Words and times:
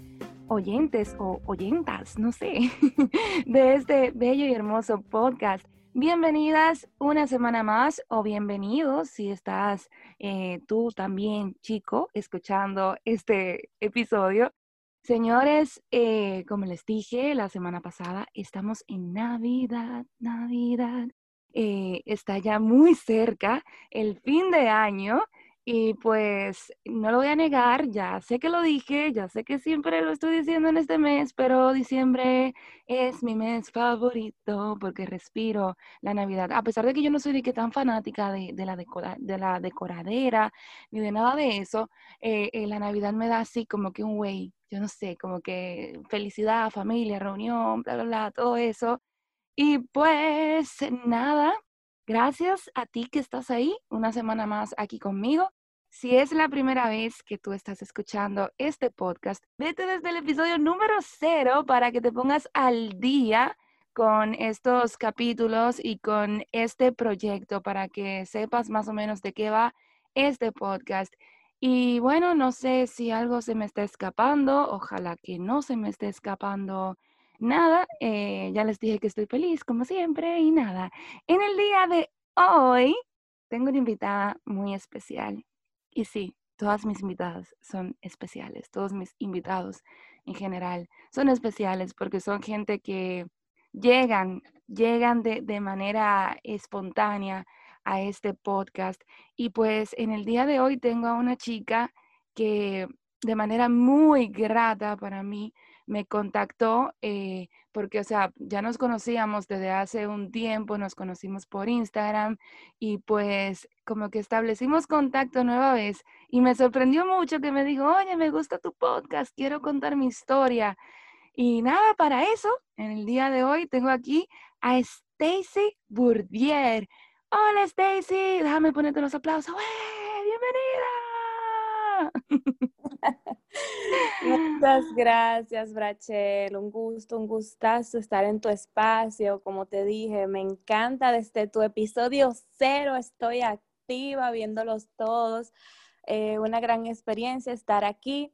oyentes 0.49 1.16
o 1.17 1.39
oyentas, 1.45 2.20
no 2.20 2.33
sé, 2.33 2.70
de 3.45 3.75
este 3.75 4.11
bello 4.11 4.45
y 4.45 4.53
hermoso 4.53 4.99
podcast. 5.03 5.66
Bienvenidas 5.94 6.89
una 6.97 7.27
semana 7.27 7.63
más 7.63 8.02
o 8.09 8.23
bienvenidos 8.23 9.09
si 9.09 9.30
estás 9.30 9.89
eh, 10.19 10.59
tú 10.67 10.91
también, 10.91 11.55
chico, 11.61 12.09
escuchando 12.13 12.97
este 13.05 13.69
episodio. 13.80 14.52
Señores, 15.02 15.81
eh, 15.91 16.44
como 16.45 16.66
les 16.66 16.83
dije 16.83 17.33
la 17.35 17.47
semana 17.47 17.80
pasada, 17.80 18.27
estamos 18.33 18.83
en 18.89 19.13
Navidad, 19.13 20.05
Navidad. 20.19 21.08
Eh, 21.53 22.02
está 22.05 22.38
ya 22.38 22.59
muy 22.59 22.95
cerca 22.95 23.63
el 23.89 24.19
fin 24.19 24.52
de 24.52 24.69
año 24.69 25.22
y 25.66 25.94
pues 25.95 26.73
no 26.86 27.11
lo 27.11 27.17
voy 27.17 27.28
a 27.28 27.36
negar, 27.36 27.89
ya 27.89 28.19
sé 28.22 28.39
que 28.39 28.50
lo 28.50 28.61
dije, 28.61 29.11
ya 29.14 29.28
sé 29.28 29.44
que 29.44 29.59
siempre 29.59 30.02
lo 30.02 30.11
estoy 30.11 30.38
diciendo 30.38 30.69
en 30.69 30.78
este 30.78 30.97
mes, 30.97 31.33
pero 31.33 31.73
diciembre 31.73 32.53
es 32.88 33.22
mi 33.23 33.36
mes 33.36 33.69
favorito 33.72 34.78
porque 34.80 35.06
respiro 35.06 35.75
la 36.02 36.14
Navidad. 36.16 36.52
A 36.53 36.64
pesar 36.64 36.86
de 36.86 36.94
que 36.94 37.03
yo 37.03 37.11
no 37.11 37.19
soy 37.19 37.33
de 37.33 37.44
que 37.44 37.53
tan 37.53 37.72
fanática 37.72 38.31
de, 38.31 38.52
la, 38.66 38.75
de 39.19 39.38
la 39.38 39.59
decoradera 39.59 40.52
ni 40.91 41.02
de 41.02 41.11
nada 41.11 41.36
de 41.36 41.58
eso, 41.58 41.89
eh, 42.22 42.50
eh, 42.53 42.66
la 42.67 42.80
Navidad 42.80 43.13
me 43.13 43.28
da 43.28 43.39
así 43.41 43.66
como 43.67 43.91
que 43.91 44.03
un 44.03 44.16
güey, 44.17 44.52
yo 44.72 44.80
no 44.80 44.88
sé, 44.88 45.17
como 45.17 45.39
que 45.41 46.00
felicidad, 46.09 46.72
familia, 46.72 47.19
reunión, 47.19 47.84
bla, 47.84 47.94
bla, 47.95 48.03
bla, 48.06 48.31
todo 48.31 48.58
eso. 48.58 49.02
Y 49.61 49.79
pues 49.79 50.77
nada, 51.05 51.53
gracias 52.07 52.71
a 52.75 52.85
ti 52.85 53.09
que 53.11 53.19
estás 53.19 53.52
ahí 53.52 53.75
una 53.89 54.13
semana 54.13 54.45
más 54.45 54.73
aquí 54.77 54.99
conmigo. 54.99 55.49
Si 55.89 56.16
es 56.16 56.31
la 56.31 56.47
primera 56.47 56.88
vez 56.88 57.23
que 57.23 57.38
tú 57.38 57.51
estás 57.51 57.81
escuchando 57.81 58.51
este 58.57 58.89
podcast, 58.89 59.43
vete 59.57 59.85
desde 59.85 60.11
el 60.11 60.16
episodio 60.16 60.57
número 60.59 60.93
cero 61.01 61.66
para 61.67 61.91
que 61.91 61.99
te 61.99 62.13
pongas 62.13 62.47
al 62.53 63.01
día 63.01 63.57
con 63.91 64.33
estos 64.33 64.95
capítulos 64.95 65.75
y 65.83 65.99
con 65.99 66.45
este 66.53 66.94
proyecto 66.94 67.61
para 67.61 67.89
que 67.89 68.25
sepas 68.25 68.69
más 68.69 68.88
o 68.88 68.94
menos 68.94 69.21
de 69.21 69.33
qué 69.33 69.49
va 69.49 69.73
este 70.16 70.53
podcast. 70.53 71.13
Y 71.59 71.99
bueno, 71.99 72.33
no 72.33 72.53
sé 72.53 72.88
si 72.88 73.11
algo 73.11 73.41
se 73.41 73.55
me 73.55 73.66
está 73.66 73.83
escapando, 73.83 74.71
ojalá 74.71 75.17
que 75.17 75.38
no 75.38 75.61
se 75.61 75.75
me 75.75 75.89
esté 75.89 76.07
escapando 76.07 76.95
nada, 77.39 77.87
eh, 77.99 78.51
ya 78.53 78.63
les 78.63 78.79
dije 78.79 78.99
que 78.99 79.07
estoy 79.07 79.25
feliz 79.25 79.63
como 79.63 79.85
siempre 79.85 80.39
y 80.39 80.51
nada. 80.51 80.91
En 81.27 81.41
el 81.41 81.57
día 81.57 81.87
de 81.87 82.09
hoy 82.35 82.95
tengo 83.49 83.69
una 83.69 83.77
invitada 83.77 84.37
muy 84.45 84.73
especial. 84.73 85.45
Y 85.91 86.05
sí, 86.05 86.35
todas 86.55 86.85
mis 86.85 87.01
invitadas 87.01 87.55
son 87.61 87.97
especiales, 88.01 88.69
todos 88.72 88.94
mis 88.94 89.16
invitados 89.19 89.83
en 90.25 90.35
general 90.35 90.89
son 91.11 91.29
especiales 91.29 91.94
porque 91.94 92.19
son 92.19 92.41
gente 92.44 92.79
que 92.79 93.25
llegan, 93.72 94.41
llegan 94.67 95.23
de, 95.23 95.41
de 95.41 95.59
manera 95.61 96.38
espontánea 96.44 97.45
a 97.83 98.01
este 98.01 98.33
podcast. 98.33 99.01
Y 99.35 99.49
pues 99.49 99.95
en 99.97 100.11
el 100.11 100.25
día 100.25 100.45
de 100.45 100.59
hoy 100.59 100.78
tengo 100.78 101.07
a 101.07 101.13
una 101.13 101.35
chica 101.38 101.94
que 102.35 102.88
de 103.22 103.35
manera 103.35 103.69
muy 103.69 104.28
grata 104.28 104.95
para 104.97 105.23
mí 105.23 105.53
me 105.89 106.05
contactó 106.05 106.94
eh, 107.01 107.50
porque, 107.72 108.00
o 108.00 108.03
sea, 108.03 108.31
ya 108.35 108.61
nos 108.61 108.77
conocíamos 108.77 109.47
desde 109.47 109.72
hace 109.72 110.07
un 110.07 110.31
tiempo, 110.31 110.77
nos 110.77 110.94
conocimos 110.94 111.47
por 111.47 111.67
Instagram 111.67 112.38
y 112.77 113.00
pues 113.00 113.67
como 113.85 114.11
que 114.11 114.19
establecimos 114.19 114.85
contacto 114.85 115.44
nueva 115.44 115.73
vez 115.73 116.03
y 116.29 116.41
me 116.41 116.53
sorprendió 116.53 117.05
mucho 117.07 117.39
que 117.39 117.51
me 117.51 117.66
dijo, 117.66 117.85
oye, 117.85 118.16
me 118.16 118.29
gusta 118.29 118.59
tu 118.59 118.73
podcast, 118.73 119.35
quiero 119.35 119.61
contar 119.61 119.95
mi 119.95 120.05
historia. 120.07 120.78
Y 121.33 121.63
nada, 121.63 121.95
para 121.95 122.23
eso, 122.23 122.49
en 122.78 122.91
el 122.91 123.05
día 123.05 123.31
de 123.31 123.44
hoy 123.44 123.66
tengo 123.67 123.89
aquí 123.89 124.28
a 124.61 124.78
Stacy 124.78 125.75
Bourdier. 125.88 126.88
Hola 127.31 127.63
Stacy, 127.63 128.39
déjame 128.44 128.73
ponerte 128.73 129.01
los 129.01 129.16
aplausos. 129.16 129.55
¡Bienvenida! 130.23 132.11
Muchas 134.25 134.85
gracias, 134.95 135.73
Brachel. 135.73 136.55
Un 136.55 136.71
gusto, 136.71 137.17
un 137.17 137.27
gustazo 137.27 137.97
estar 137.97 138.25
en 138.25 138.39
tu 138.39 138.49
espacio. 138.49 139.41
Como 139.41 139.65
te 139.65 139.85
dije, 139.85 140.27
me 140.27 140.41
encanta 140.41 141.11
desde 141.11 141.47
tu 141.47 141.61
episodio 141.61 142.31
cero. 142.57 142.95
Estoy 142.95 143.41
activa 143.41 144.31
viéndolos 144.31 144.89
todos. 144.95 145.53
Eh, 146.05 146.39
una 146.39 146.59
gran 146.59 146.85
experiencia 146.85 147.53
estar 147.53 147.83
aquí 147.85 148.33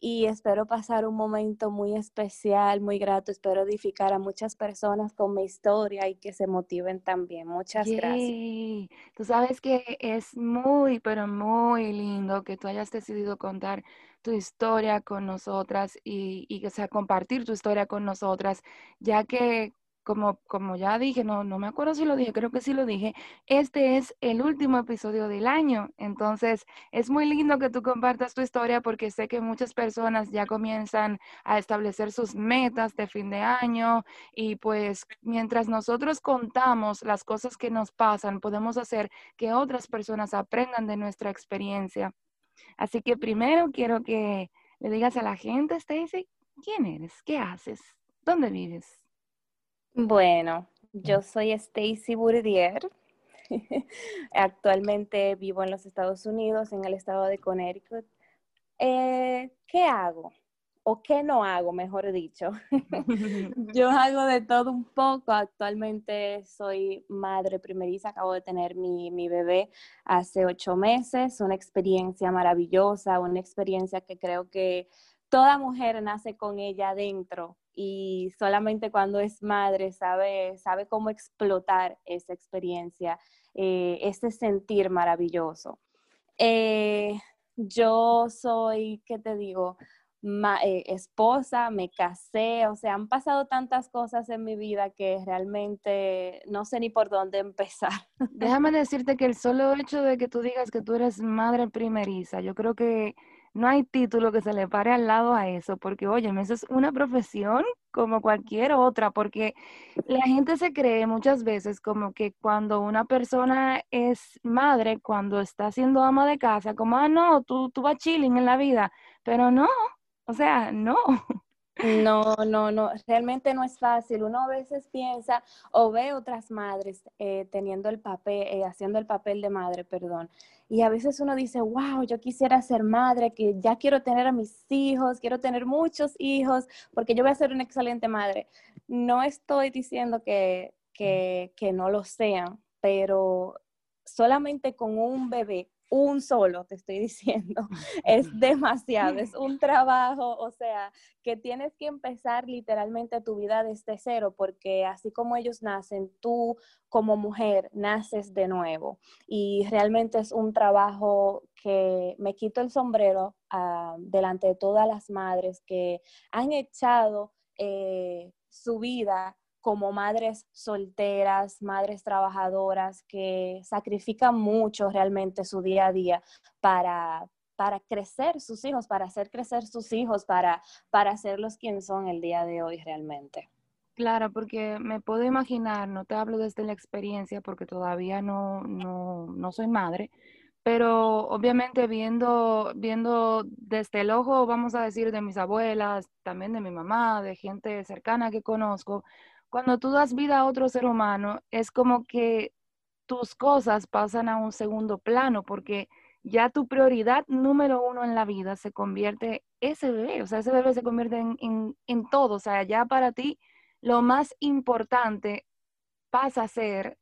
y 0.00 0.26
espero 0.26 0.66
pasar 0.66 1.06
un 1.06 1.14
momento 1.14 1.70
muy 1.70 1.94
especial, 1.94 2.80
muy 2.80 2.98
grato. 2.98 3.30
Espero 3.30 3.62
edificar 3.62 4.12
a 4.12 4.18
muchas 4.18 4.56
personas 4.56 5.12
con 5.12 5.32
mi 5.32 5.44
historia 5.44 6.08
y 6.08 6.16
que 6.16 6.32
se 6.32 6.48
motiven 6.48 7.00
también. 7.00 7.46
Muchas 7.46 7.86
gracias. 7.86 8.88
Tú 9.14 9.24
sabes 9.24 9.60
que 9.60 9.98
es 10.00 10.36
muy, 10.36 10.98
pero 11.00 11.26
muy 11.26 11.92
lindo 11.92 12.44
que 12.44 12.56
tú 12.56 12.66
hayas 12.68 12.90
decidido 12.90 13.36
contar 13.36 13.84
tu 14.22 14.32
historia 14.32 15.00
con 15.02 15.26
nosotras 15.26 15.98
y, 16.04 16.46
y, 16.48 16.64
o 16.66 16.70
sea, 16.70 16.88
compartir 16.88 17.44
tu 17.44 17.52
historia 17.52 17.86
con 17.86 18.04
nosotras, 18.06 18.62
ya 19.00 19.24
que 19.24 19.74
como, 20.02 20.40
como 20.46 20.76
ya 20.76 20.98
dije, 20.98 21.24
no, 21.24 21.44
no 21.44 21.58
me 21.58 21.66
acuerdo 21.66 21.94
si 21.94 22.04
lo 22.04 22.16
dije, 22.16 22.32
creo 22.32 22.50
que 22.50 22.60
sí 22.60 22.72
lo 22.74 22.86
dije, 22.86 23.14
este 23.46 23.96
es 23.96 24.14
el 24.20 24.42
último 24.42 24.78
episodio 24.78 25.28
del 25.28 25.46
año. 25.46 25.90
Entonces, 25.96 26.64
es 26.90 27.10
muy 27.10 27.26
lindo 27.26 27.58
que 27.58 27.70
tú 27.70 27.82
compartas 27.82 28.34
tu 28.34 28.42
historia 28.42 28.80
porque 28.80 29.10
sé 29.10 29.28
que 29.28 29.40
muchas 29.40 29.74
personas 29.74 30.30
ya 30.30 30.46
comienzan 30.46 31.18
a 31.44 31.58
establecer 31.58 32.12
sus 32.12 32.34
metas 32.34 32.94
de 32.96 33.06
fin 33.06 33.30
de 33.30 33.38
año 33.38 34.04
y 34.34 34.56
pues 34.56 35.06
mientras 35.20 35.68
nosotros 35.68 36.20
contamos 36.20 37.02
las 37.02 37.24
cosas 37.24 37.56
que 37.56 37.70
nos 37.70 37.92
pasan, 37.92 38.40
podemos 38.40 38.76
hacer 38.76 39.10
que 39.36 39.52
otras 39.52 39.86
personas 39.86 40.34
aprendan 40.34 40.86
de 40.86 40.96
nuestra 40.96 41.30
experiencia. 41.30 42.12
Así 42.76 43.02
que 43.02 43.16
primero 43.16 43.70
quiero 43.72 44.02
que 44.02 44.50
le 44.80 44.90
digas 44.90 45.16
a 45.16 45.22
la 45.22 45.36
gente, 45.36 45.76
Stacy, 45.76 46.28
¿quién 46.62 46.86
eres? 46.86 47.22
¿Qué 47.24 47.38
haces? 47.38 47.80
¿Dónde 48.24 48.50
vives? 48.50 49.01
Bueno, 49.94 50.68
yo 50.94 51.20
soy 51.20 51.52
Stacy 51.52 52.14
Bourdier. 52.14 52.90
Actualmente 54.32 55.34
vivo 55.34 55.62
en 55.62 55.70
los 55.70 55.84
Estados 55.84 56.24
Unidos, 56.24 56.72
en 56.72 56.84
el 56.86 56.94
estado 56.94 57.26
de 57.26 57.38
Connecticut. 57.38 58.06
Eh, 58.78 59.52
¿Qué 59.66 59.84
hago? 59.84 60.32
¿O 60.82 61.02
qué 61.02 61.22
no 61.22 61.44
hago, 61.44 61.72
mejor 61.72 62.10
dicho? 62.10 62.52
yo 63.74 63.90
hago 63.90 64.24
de 64.24 64.40
todo 64.40 64.70
un 64.70 64.84
poco. 64.84 65.32
Actualmente 65.32 66.42
soy 66.46 67.04
madre 67.08 67.58
primeriza, 67.58 68.10
acabo 68.10 68.32
de 68.32 68.40
tener 68.40 68.74
mi, 68.74 69.10
mi 69.10 69.28
bebé 69.28 69.70
hace 70.06 70.46
ocho 70.46 70.74
meses. 70.74 71.40
Una 71.42 71.54
experiencia 71.54 72.32
maravillosa, 72.32 73.20
una 73.20 73.40
experiencia 73.40 74.00
que 74.00 74.18
creo 74.18 74.48
que 74.48 74.88
toda 75.28 75.58
mujer 75.58 76.02
nace 76.02 76.34
con 76.36 76.58
ella 76.58 76.90
adentro 76.90 77.58
y 77.74 78.30
solamente 78.38 78.90
cuando 78.90 79.20
es 79.20 79.42
madre 79.42 79.92
sabe, 79.92 80.56
sabe 80.58 80.86
cómo 80.86 81.10
explotar 81.10 81.98
esa 82.04 82.32
experiencia, 82.32 83.18
eh, 83.54 83.98
ese 84.02 84.30
sentir 84.30 84.90
maravilloso. 84.90 85.78
Eh, 86.38 87.18
yo 87.56 88.26
soy, 88.28 89.02
¿qué 89.06 89.18
te 89.18 89.36
digo? 89.36 89.76
Eh, 90.24 90.84
esposa, 90.86 91.70
me 91.70 91.90
casé, 91.90 92.68
o 92.68 92.76
sea, 92.76 92.94
han 92.94 93.08
pasado 93.08 93.46
tantas 93.46 93.88
cosas 93.88 94.28
en 94.28 94.44
mi 94.44 94.54
vida 94.54 94.90
que 94.90 95.18
realmente 95.26 96.42
no 96.46 96.64
sé 96.64 96.78
ni 96.78 96.90
por 96.90 97.08
dónde 97.08 97.38
empezar. 97.38 97.90
Déjame 98.30 98.70
decirte 98.70 99.16
que 99.16 99.24
el 99.24 99.34
solo 99.34 99.72
hecho 99.74 100.00
de 100.00 100.18
que 100.18 100.28
tú 100.28 100.40
digas 100.40 100.70
que 100.70 100.80
tú 100.80 100.94
eres 100.94 101.20
madre 101.20 101.68
primeriza, 101.68 102.40
yo 102.40 102.54
creo 102.54 102.74
que 102.74 103.16
no 103.54 103.68
hay 103.68 103.84
título 103.84 104.32
que 104.32 104.40
se 104.42 104.52
le 104.52 104.68
pare 104.68 104.92
al 104.92 105.06
lado 105.06 105.34
a 105.34 105.48
eso, 105.48 105.76
porque 105.76 106.08
oye, 106.08 106.30
eso 106.40 106.54
es 106.54 106.64
una 106.70 106.92
profesión 106.92 107.64
como 107.90 108.20
cualquier 108.22 108.72
otra, 108.72 109.10
porque 109.10 109.54
la 110.06 110.22
gente 110.24 110.56
se 110.56 110.72
cree 110.72 111.06
muchas 111.06 111.44
veces 111.44 111.80
como 111.80 112.12
que 112.12 112.32
cuando 112.40 112.80
una 112.80 113.04
persona 113.04 113.82
es 113.90 114.40
madre, 114.42 115.00
cuando 115.00 115.40
está 115.40 115.70
siendo 115.72 116.02
ama 116.02 116.26
de 116.26 116.38
casa, 116.38 116.74
como, 116.74 116.96
ah, 116.96 117.08
no, 117.08 117.42
tú, 117.44 117.70
tú 117.70 117.82
vas 117.82 117.96
chilling 117.98 118.36
en 118.38 118.46
la 118.46 118.56
vida, 118.56 118.92
pero 119.24 119.50
no, 119.50 119.68
o 120.26 120.32
sea, 120.34 120.72
no. 120.72 120.96
No, 121.78 122.36
no, 122.46 122.70
no, 122.70 122.90
realmente 123.06 123.54
no 123.54 123.64
es 123.64 123.78
fácil. 123.78 124.22
Uno 124.22 124.40
a 124.40 124.46
veces 124.46 124.86
piensa 124.92 125.42
o 125.72 125.90
ve 125.90 126.12
otras 126.12 126.50
madres 126.50 127.02
eh, 127.18 127.48
teniendo 127.50 127.88
el 127.88 127.98
papel, 127.98 128.46
eh, 128.48 128.64
haciendo 128.64 128.98
el 128.98 129.06
papel 129.06 129.40
de 129.40 129.50
madre, 129.50 129.84
perdón. 129.84 130.30
Y 130.68 130.82
a 130.82 130.88
veces 130.90 131.18
uno 131.20 131.34
dice, 131.34 131.60
wow, 131.60 132.04
yo 132.04 132.20
quisiera 132.20 132.62
ser 132.62 132.82
madre, 132.82 133.34
que 133.34 133.58
ya 133.58 133.76
quiero 133.76 134.02
tener 134.02 134.26
a 134.26 134.32
mis 134.32 134.64
hijos, 134.70 135.18
quiero 135.20 135.40
tener 135.40 135.66
muchos 135.66 136.14
hijos, 136.18 136.66
porque 136.94 137.14
yo 137.14 137.24
voy 137.24 137.32
a 137.32 137.34
ser 137.34 137.52
una 137.52 137.62
excelente 137.64 138.06
madre. 138.08 138.48
No 138.86 139.22
estoy 139.22 139.70
diciendo 139.70 140.22
que, 140.22 140.74
que, 140.92 141.52
que 141.56 141.72
no 141.72 141.90
lo 141.90 142.04
sean, 142.04 142.62
pero 142.80 143.60
solamente 144.04 144.76
con 144.76 144.98
un 144.98 145.30
bebé 145.30 145.70
un 145.92 146.22
solo, 146.22 146.64
te 146.64 146.74
estoy 146.76 146.98
diciendo, 147.10 147.68
es 148.04 148.26
demasiado, 148.40 149.18
es 149.18 149.34
un 149.36 149.58
trabajo, 149.58 150.36
o 150.36 150.50
sea, 150.50 150.90
que 151.22 151.36
tienes 151.36 151.76
que 151.76 151.86
empezar 151.86 152.48
literalmente 152.48 153.20
tu 153.20 153.36
vida 153.36 153.62
desde 153.62 153.98
cero, 153.98 154.34
porque 154.36 154.86
así 154.86 155.12
como 155.12 155.36
ellos 155.36 155.62
nacen, 155.62 156.10
tú 156.20 156.56
como 156.88 157.16
mujer 157.16 157.68
naces 157.74 158.32
de 158.32 158.48
nuevo. 158.48 158.98
Y 159.26 159.66
realmente 159.70 160.18
es 160.18 160.32
un 160.32 160.54
trabajo 160.54 161.42
que 161.62 162.16
me 162.18 162.34
quito 162.34 162.62
el 162.62 162.70
sombrero 162.70 163.36
uh, 163.52 163.96
delante 163.98 164.46
de 164.46 164.54
todas 164.54 164.88
las 164.88 165.10
madres 165.10 165.62
que 165.66 166.00
han 166.30 166.52
echado 166.52 167.32
eh, 167.58 168.32
su 168.48 168.78
vida 168.78 169.36
como 169.62 169.92
madres 169.92 170.46
solteras, 170.52 171.62
madres 171.62 172.02
trabajadoras 172.02 173.02
que 173.04 173.60
sacrifican 173.64 174.38
mucho 174.38 174.90
realmente 174.90 175.44
su 175.44 175.62
día 175.62 175.86
a 175.86 175.92
día 175.92 176.22
para, 176.60 177.26
para 177.56 177.80
crecer 177.80 178.40
sus 178.40 178.64
hijos, 178.64 178.86
para 178.86 179.06
hacer 179.06 179.30
crecer 179.30 179.64
sus 179.64 179.92
hijos, 179.92 180.26
para, 180.26 180.62
para 180.90 181.12
hacerlos 181.12 181.56
quien 181.56 181.80
son 181.80 182.08
el 182.08 182.20
día 182.20 182.44
de 182.44 182.62
hoy 182.62 182.82
realmente. 182.84 183.48
Claro, 183.94 184.32
porque 184.32 184.78
me 184.80 185.00
puedo 185.00 185.22
imaginar, 185.22 185.88
no 185.88 186.04
te 186.04 186.14
hablo 186.14 186.38
desde 186.38 186.64
la 186.64 186.72
experiencia 186.72 187.40
porque 187.40 187.66
todavía 187.66 188.20
no, 188.20 188.62
no, 188.62 189.26
no 189.26 189.52
soy 189.52 189.68
madre, 189.68 190.10
pero 190.62 191.28
obviamente 191.28 191.86
viendo, 191.86 192.72
viendo 192.74 193.44
desde 193.48 194.00
el 194.00 194.10
ojo, 194.10 194.46
vamos 194.46 194.74
a 194.74 194.82
decir, 194.82 195.12
de 195.12 195.20
mis 195.20 195.36
abuelas, 195.36 196.08
también 196.22 196.52
de 196.52 196.60
mi 196.60 196.70
mamá, 196.70 197.20
de 197.20 197.36
gente 197.36 197.84
cercana 197.84 198.30
que 198.30 198.42
conozco, 198.42 199.04
cuando 199.52 199.78
tú 199.78 199.90
das 199.90 200.14
vida 200.14 200.38
a 200.38 200.46
otro 200.46 200.70
ser 200.70 200.86
humano, 200.86 201.40
es 201.50 201.70
como 201.70 202.04
que 202.06 202.54
tus 203.06 203.34
cosas 203.34 203.86
pasan 203.86 204.30
a 204.30 204.38
un 204.38 204.50
segundo 204.50 204.96
plano, 204.96 205.42
porque 205.42 205.90
ya 206.22 206.48
tu 206.48 206.66
prioridad 206.68 207.26
número 207.28 207.82
uno 207.86 208.02
en 208.02 208.14
la 208.14 208.24
vida 208.24 208.56
se 208.56 208.72
convierte 208.72 209.44
ese 209.60 209.90
bebé, 209.90 210.22
o 210.22 210.26
sea, 210.26 210.38
ese 210.38 210.52
bebé 210.52 210.72
se 210.72 210.82
convierte 210.82 211.18
en, 211.18 211.76
en 211.86 212.08
todo, 212.08 212.36
o 212.36 212.38
sea, 212.38 212.62
ya 212.62 212.86
para 212.86 213.12
ti 213.12 213.38
lo 213.82 214.00
más 214.00 214.34
importante 214.40 215.44
pasa 216.10 216.44
a 216.44 216.48
ser 216.48 216.98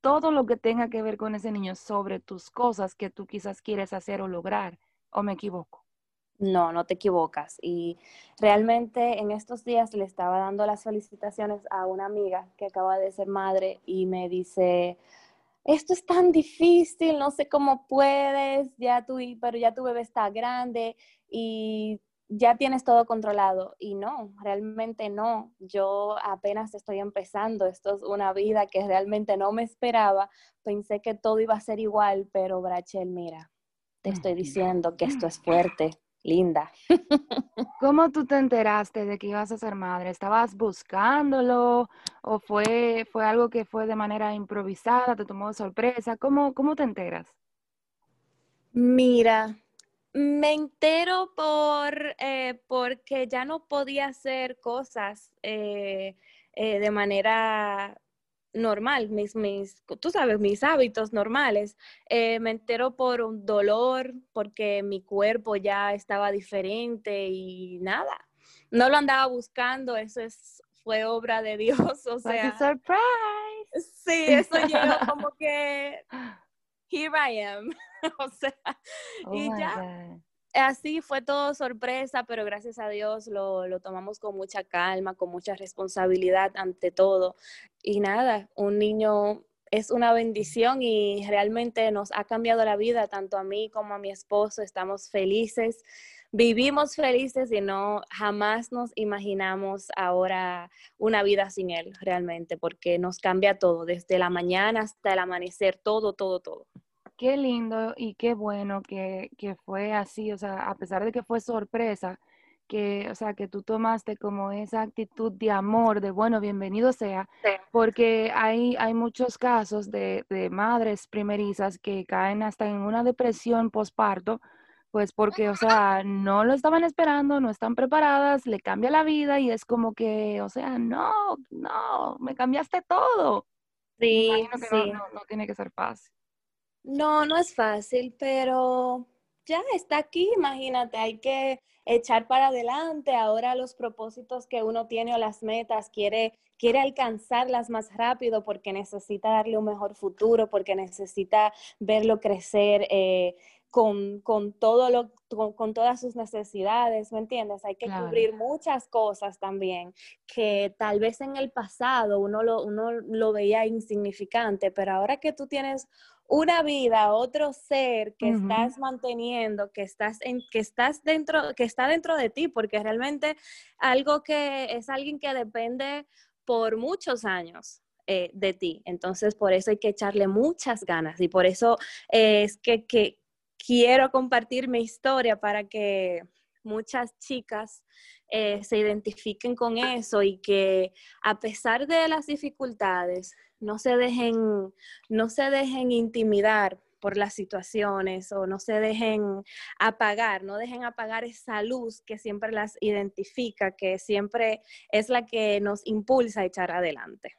todo 0.00 0.30
lo 0.32 0.46
que 0.46 0.56
tenga 0.56 0.88
que 0.88 1.02
ver 1.02 1.18
con 1.18 1.34
ese 1.34 1.52
niño 1.52 1.74
sobre 1.74 2.20
tus 2.20 2.50
cosas 2.50 2.94
que 2.94 3.10
tú 3.10 3.26
quizás 3.26 3.60
quieres 3.60 3.92
hacer 3.92 4.22
o 4.22 4.28
lograr, 4.28 4.78
o 5.10 5.22
me 5.22 5.32
equivoco. 5.34 5.81
No, 6.42 6.72
no 6.72 6.84
te 6.84 6.94
equivocas. 6.94 7.56
Y 7.62 7.98
realmente 8.40 9.20
en 9.20 9.30
estos 9.30 9.64
días 9.64 9.94
le 9.94 10.04
estaba 10.04 10.40
dando 10.40 10.66
las 10.66 10.82
felicitaciones 10.82 11.62
a 11.70 11.86
una 11.86 12.06
amiga 12.06 12.48
que 12.56 12.66
acaba 12.66 12.98
de 12.98 13.12
ser 13.12 13.28
madre 13.28 13.80
y 13.86 14.06
me 14.06 14.28
dice, 14.28 14.98
esto 15.64 15.92
es 15.92 16.04
tan 16.04 16.32
difícil, 16.32 17.16
no 17.20 17.30
sé 17.30 17.48
cómo 17.48 17.86
puedes, 17.86 18.76
ya 18.76 19.06
tu, 19.06 19.18
pero 19.40 19.56
ya 19.56 19.72
tu 19.72 19.84
bebé 19.84 20.00
está 20.00 20.30
grande 20.30 20.96
y 21.30 22.00
ya 22.28 22.56
tienes 22.56 22.82
todo 22.82 23.06
controlado. 23.06 23.76
Y 23.78 23.94
no, 23.94 24.32
realmente 24.42 25.10
no. 25.10 25.54
Yo 25.60 26.16
apenas 26.24 26.74
estoy 26.74 26.98
empezando. 26.98 27.66
Esto 27.66 27.94
es 27.94 28.02
una 28.02 28.32
vida 28.32 28.66
que 28.66 28.84
realmente 28.84 29.36
no 29.36 29.52
me 29.52 29.62
esperaba. 29.62 30.28
Pensé 30.64 31.00
que 31.00 31.14
todo 31.14 31.38
iba 31.38 31.54
a 31.54 31.60
ser 31.60 31.78
igual, 31.78 32.28
pero 32.32 32.60
Brachel, 32.60 33.10
mira, 33.10 33.52
te 34.02 34.10
estoy 34.10 34.34
diciendo 34.34 34.96
que 34.96 35.04
esto 35.04 35.28
es 35.28 35.38
fuerte 35.38 36.01
linda. 36.22 36.70
¿Cómo 37.80 38.10
tú 38.10 38.26
te 38.26 38.38
enteraste 38.38 39.04
de 39.04 39.18
que 39.18 39.26
ibas 39.26 39.52
a 39.52 39.58
ser 39.58 39.74
madre? 39.74 40.10
¿Estabas 40.10 40.54
buscándolo 40.56 41.90
o 42.22 42.38
fue, 42.38 43.06
fue 43.10 43.24
algo 43.24 43.50
que 43.50 43.64
fue 43.64 43.86
de 43.86 43.96
manera 43.96 44.34
improvisada, 44.34 45.16
te 45.16 45.24
tomó 45.24 45.48
de 45.48 45.54
sorpresa? 45.54 46.16
¿Cómo, 46.16 46.54
cómo 46.54 46.76
te 46.76 46.84
enteras? 46.84 47.34
Mira, 48.72 49.56
me 50.14 50.52
entero 50.52 51.32
por, 51.36 52.14
eh, 52.18 52.60
porque 52.68 53.28
ya 53.28 53.44
no 53.44 53.66
podía 53.66 54.06
hacer 54.06 54.60
cosas 54.60 55.30
eh, 55.42 56.16
eh, 56.54 56.78
de 56.78 56.90
manera 56.90 58.00
normal, 58.52 59.08
mis, 59.08 59.34
mis, 59.34 59.82
tú 60.00 60.10
sabes, 60.10 60.38
mis 60.38 60.62
hábitos 60.62 61.12
normales. 61.12 61.76
Eh, 62.08 62.40
me 62.40 62.50
entero 62.50 62.96
por 62.96 63.22
un 63.22 63.46
dolor, 63.46 64.14
porque 64.32 64.82
mi 64.82 65.02
cuerpo 65.02 65.56
ya 65.56 65.94
estaba 65.94 66.30
diferente 66.30 67.28
y 67.28 67.78
nada. 67.80 68.28
No 68.70 68.88
lo 68.88 68.96
andaba 68.96 69.26
buscando, 69.26 69.96
eso 69.96 70.20
es, 70.20 70.62
fue 70.82 71.04
obra 71.04 71.42
de 71.42 71.56
Dios, 71.58 72.06
o 72.06 72.18
sea. 72.18 72.56
surprise. 72.58 73.90
Sí, 74.04 74.26
eso 74.28 74.58
llegó 74.66 74.98
como 75.08 75.30
que, 75.38 76.04
here 76.90 77.12
I 77.16 77.40
am, 77.40 77.70
o 78.18 78.28
sea, 78.28 78.54
oh 79.26 79.34
y 79.34 79.48
ya 79.58 80.20
así 80.54 81.00
fue 81.00 81.22
todo 81.22 81.54
sorpresa, 81.54 82.24
pero 82.24 82.44
gracias 82.44 82.78
a 82.78 82.88
Dios 82.88 83.26
lo, 83.26 83.66
lo, 83.66 83.80
tomamos 83.80 84.18
con 84.18 84.36
mucha 84.36 84.64
calma, 84.64 85.14
con 85.14 85.30
mucha 85.30 85.54
responsabilidad 85.54 86.52
ante 86.54 86.90
todo. 86.90 87.36
Y 87.82 88.00
nada, 88.00 88.48
un 88.54 88.78
niño 88.78 89.44
es 89.70 89.90
una 89.90 90.12
bendición 90.12 90.82
y 90.82 91.26
realmente 91.26 91.90
nos 91.90 92.12
ha 92.12 92.24
cambiado 92.24 92.64
la 92.64 92.76
vida, 92.76 93.08
tanto 93.08 93.38
a 93.38 93.44
mí 93.44 93.70
como 93.70 93.94
a 93.94 93.98
mi 93.98 94.10
esposo. 94.10 94.62
Estamos 94.62 95.08
felices, 95.10 95.82
vivimos 96.30 96.94
felices 96.94 97.50
y 97.50 97.60
no 97.62 98.02
jamás 98.10 98.70
nos 98.72 98.90
imaginamos 98.94 99.88
ahora 99.96 100.70
una 100.98 101.22
vida 101.22 101.50
sin 101.50 101.70
él, 101.70 101.94
realmente, 102.00 102.58
porque 102.58 102.98
nos 102.98 103.18
cambia 103.18 103.58
todo, 103.58 103.86
desde 103.86 104.18
la 104.18 104.28
mañana 104.30 104.82
hasta 104.82 105.14
el 105.14 105.18
amanecer, 105.18 105.78
todo, 105.82 106.12
todo, 106.12 106.40
todo 106.40 106.66
qué 107.22 107.36
lindo 107.36 107.94
y 107.96 108.14
qué 108.14 108.34
bueno 108.34 108.82
que, 108.82 109.30
fue 109.64 109.92
así, 109.92 110.32
o 110.32 110.38
sea, 110.38 110.68
a 110.68 110.74
pesar 110.74 111.04
de 111.04 111.12
que 111.12 111.22
fue 111.22 111.40
sorpresa, 111.40 112.18
que, 112.66 113.06
o 113.12 113.14
sea, 113.14 113.34
que 113.34 113.46
tú 113.46 113.62
tomaste 113.62 114.16
como 114.16 114.50
esa 114.50 114.82
actitud 114.82 115.30
de 115.30 115.52
amor, 115.52 116.00
de 116.00 116.10
bueno, 116.10 116.40
bienvenido 116.40 116.92
sea, 116.92 117.28
porque 117.70 118.32
hay, 118.34 118.74
hay 118.76 118.92
muchos 118.92 119.38
casos 119.38 119.88
de, 119.92 120.24
madres 120.50 121.06
primerizas 121.06 121.78
que 121.78 122.04
caen 122.06 122.42
hasta 122.42 122.66
en 122.66 122.78
una 122.80 123.04
depresión 123.04 123.70
postparto, 123.70 124.40
pues 124.90 125.12
porque, 125.12 125.48
o 125.48 125.54
sea, 125.54 126.02
no 126.04 126.42
lo 126.42 126.54
estaban 126.54 126.82
esperando, 126.82 127.38
no 127.38 127.50
están 127.50 127.76
preparadas, 127.76 128.46
le 128.46 128.58
cambia 128.58 128.90
la 128.90 129.04
vida 129.04 129.38
y 129.38 129.52
es 129.52 129.64
como 129.64 129.94
que, 129.94 130.42
o 130.42 130.48
sea, 130.48 130.76
no, 130.76 131.36
no, 131.50 132.16
me 132.18 132.34
cambiaste 132.34 132.82
todo. 132.82 133.46
Sí, 134.00 134.48
sí. 134.68 134.90
No, 134.90 135.04
no 135.14 135.20
tiene 135.28 135.46
que 135.46 135.54
ser 135.54 135.70
fácil. 135.70 136.12
No, 136.84 137.24
no 137.26 137.36
es 137.36 137.54
fácil, 137.54 138.14
pero 138.18 139.06
ya 139.46 139.62
está 139.74 139.98
aquí, 139.98 140.28
imagínate, 140.36 140.96
hay 140.96 141.18
que 141.18 141.60
echar 141.84 142.26
para 142.26 142.48
adelante. 142.48 143.14
Ahora 143.14 143.54
los 143.54 143.74
propósitos 143.74 144.46
que 144.46 144.62
uno 144.62 144.86
tiene 144.86 145.14
o 145.14 145.18
las 145.18 145.42
metas 145.42 145.90
quiere, 145.90 146.38
quiere 146.58 146.80
alcanzarlas 146.80 147.70
más 147.70 147.94
rápido 147.94 148.44
porque 148.44 148.72
necesita 148.72 149.30
darle 149.30 149.58
un 149.58 149.64
mejor 149.64 149.94
futuro, 149.94 150.48
porque 150.50 150.74
necesita 150.74 151.52
verlo 151.78 152.20
crecer. 152.20 152.86
Eh, 152.90 153.36
con, 153.70 154.20
con, 154.20 154.52
todo 154.52 154.90
lo, 154.90 155.10
con, 155.56 155.72
todas 155.72 155.98
sus 156.02 156.14
necesidades, 156.14 157.10
¿me 157.10 157.20
entiendes? 157.20 157.64
Hay 157.64 157.74
que 157.74 157.86
cubrir 157.86 158.34
muchas 158.34 158.86
cosas 158.86 159.38
también 159.38 159.94
que 160.26 160.74
tal 160.78 161.00
vez 161.00 161.22
en 161.22 161.38
el 161.38 161.50
pasado 161.50 162.20
uno 162.20 162.42
lo, 162.42 162.62
uno 162.62 162.90
lo 162.90 163.32
veía 163.32 163.64
insignificante, 163.64 164.70
pero 164.72 164.92
ahora 164.92 165.16
que 165.16 165.32
tú 165.32 165.46
tienes 165.46 165.88
una 166.32 166.62
vida, 166.62 167.12
otro 167.12 167.52
ser 167.52 168.14
que 168.16 168.30
estás 168.30 168.78
manteniendo, 168.78 169.70
que 169.70 169.82
estás 169.82 170.16
en, 170.22 170.40
que 170.50 170.60
estás 170.60 171.04
dentro, 171.04 171.54
que 171.54 171.64
está 171.64 171.88
dentro 171.88 172.16
de 172.16 172.30
ti, 172.30 172.48
porque 172.48 172.82
realmente 172.82 173.36
algo 173.76 174.22
que 174.22 174.64
es 174.74 174.88
alguien 174.88 175.18
que 175.18 175.34
depende 175.34 176.06
por 176.46 176.78
muchos 176.78 177.26
años. 177.26 177.82
Eh, 178.08 178.30
de 178.34 178.52
ti. 178.52 178.82
Entonces, 178.84 179.36
por 179.36 179.52
eso 179.52 179.70
hay 179.70 179.76
que 179.76 179.90
echarle 179.90 180.26
muchas 180.26 180.82
ganas 180.82 181.20
y 181.20 181.28
por 181.28 181.46
eso 181.46 181.78
es 182.08 182.58
que, 182.58 182.84
quiero 183.64 184.10
compartir 184.10 184.66
mi 184.66 184.80
historia 184.80 185.38
para 185.38 185.68
que 185.68 186.22
muchas 186.64 187.16
chicas 187.20 187.84
eh, 188.28 188.64
se 188.64 188.78
identifiquen 188.78 189.54
con 189.54 189.78
eso 189.78 190.20
y 190.20 190.38
que 190.38 190.92
a 191.22 191.38
pesar 191.38 191.86
de 191.86 192.08
las 192.08 192.26
dificultades 192.26 193.36
no 193.62 193.78
se 193.78 193.96
dejen, 193.96 194.72
no 195.08 195.28
se 195.28 195.50
dejen 195.50 195.92
intimidar 195.92 196.78
por 197.00 197.16
las 197.16 197.34
situaciones 197.34 198.30
o 198.30 198.46
no 198.46 198.60
se 198.60 198.74
dejen 198.74 199.42
apagar, 199.78 200.44
no 200.44 200.56
dejen 200.56 200.84
apagar 200.84 201.24
esa 201.24 201.60
luz 201.62 202.00
que 202.02 202.16
siempre 202.16 202.52
las 202.52 202.78
identifica, 202.80 203.72
que 203.72 203.98
siempre 203.98 204.60
es 204.90 205.08
la 205.08 205.26
que 205.26 205.60
nos 205.60 205.82
impulsa 205.84 206.42
a 206.42 206.44
echar 206.44 206.70
adelante. 206.70 207.34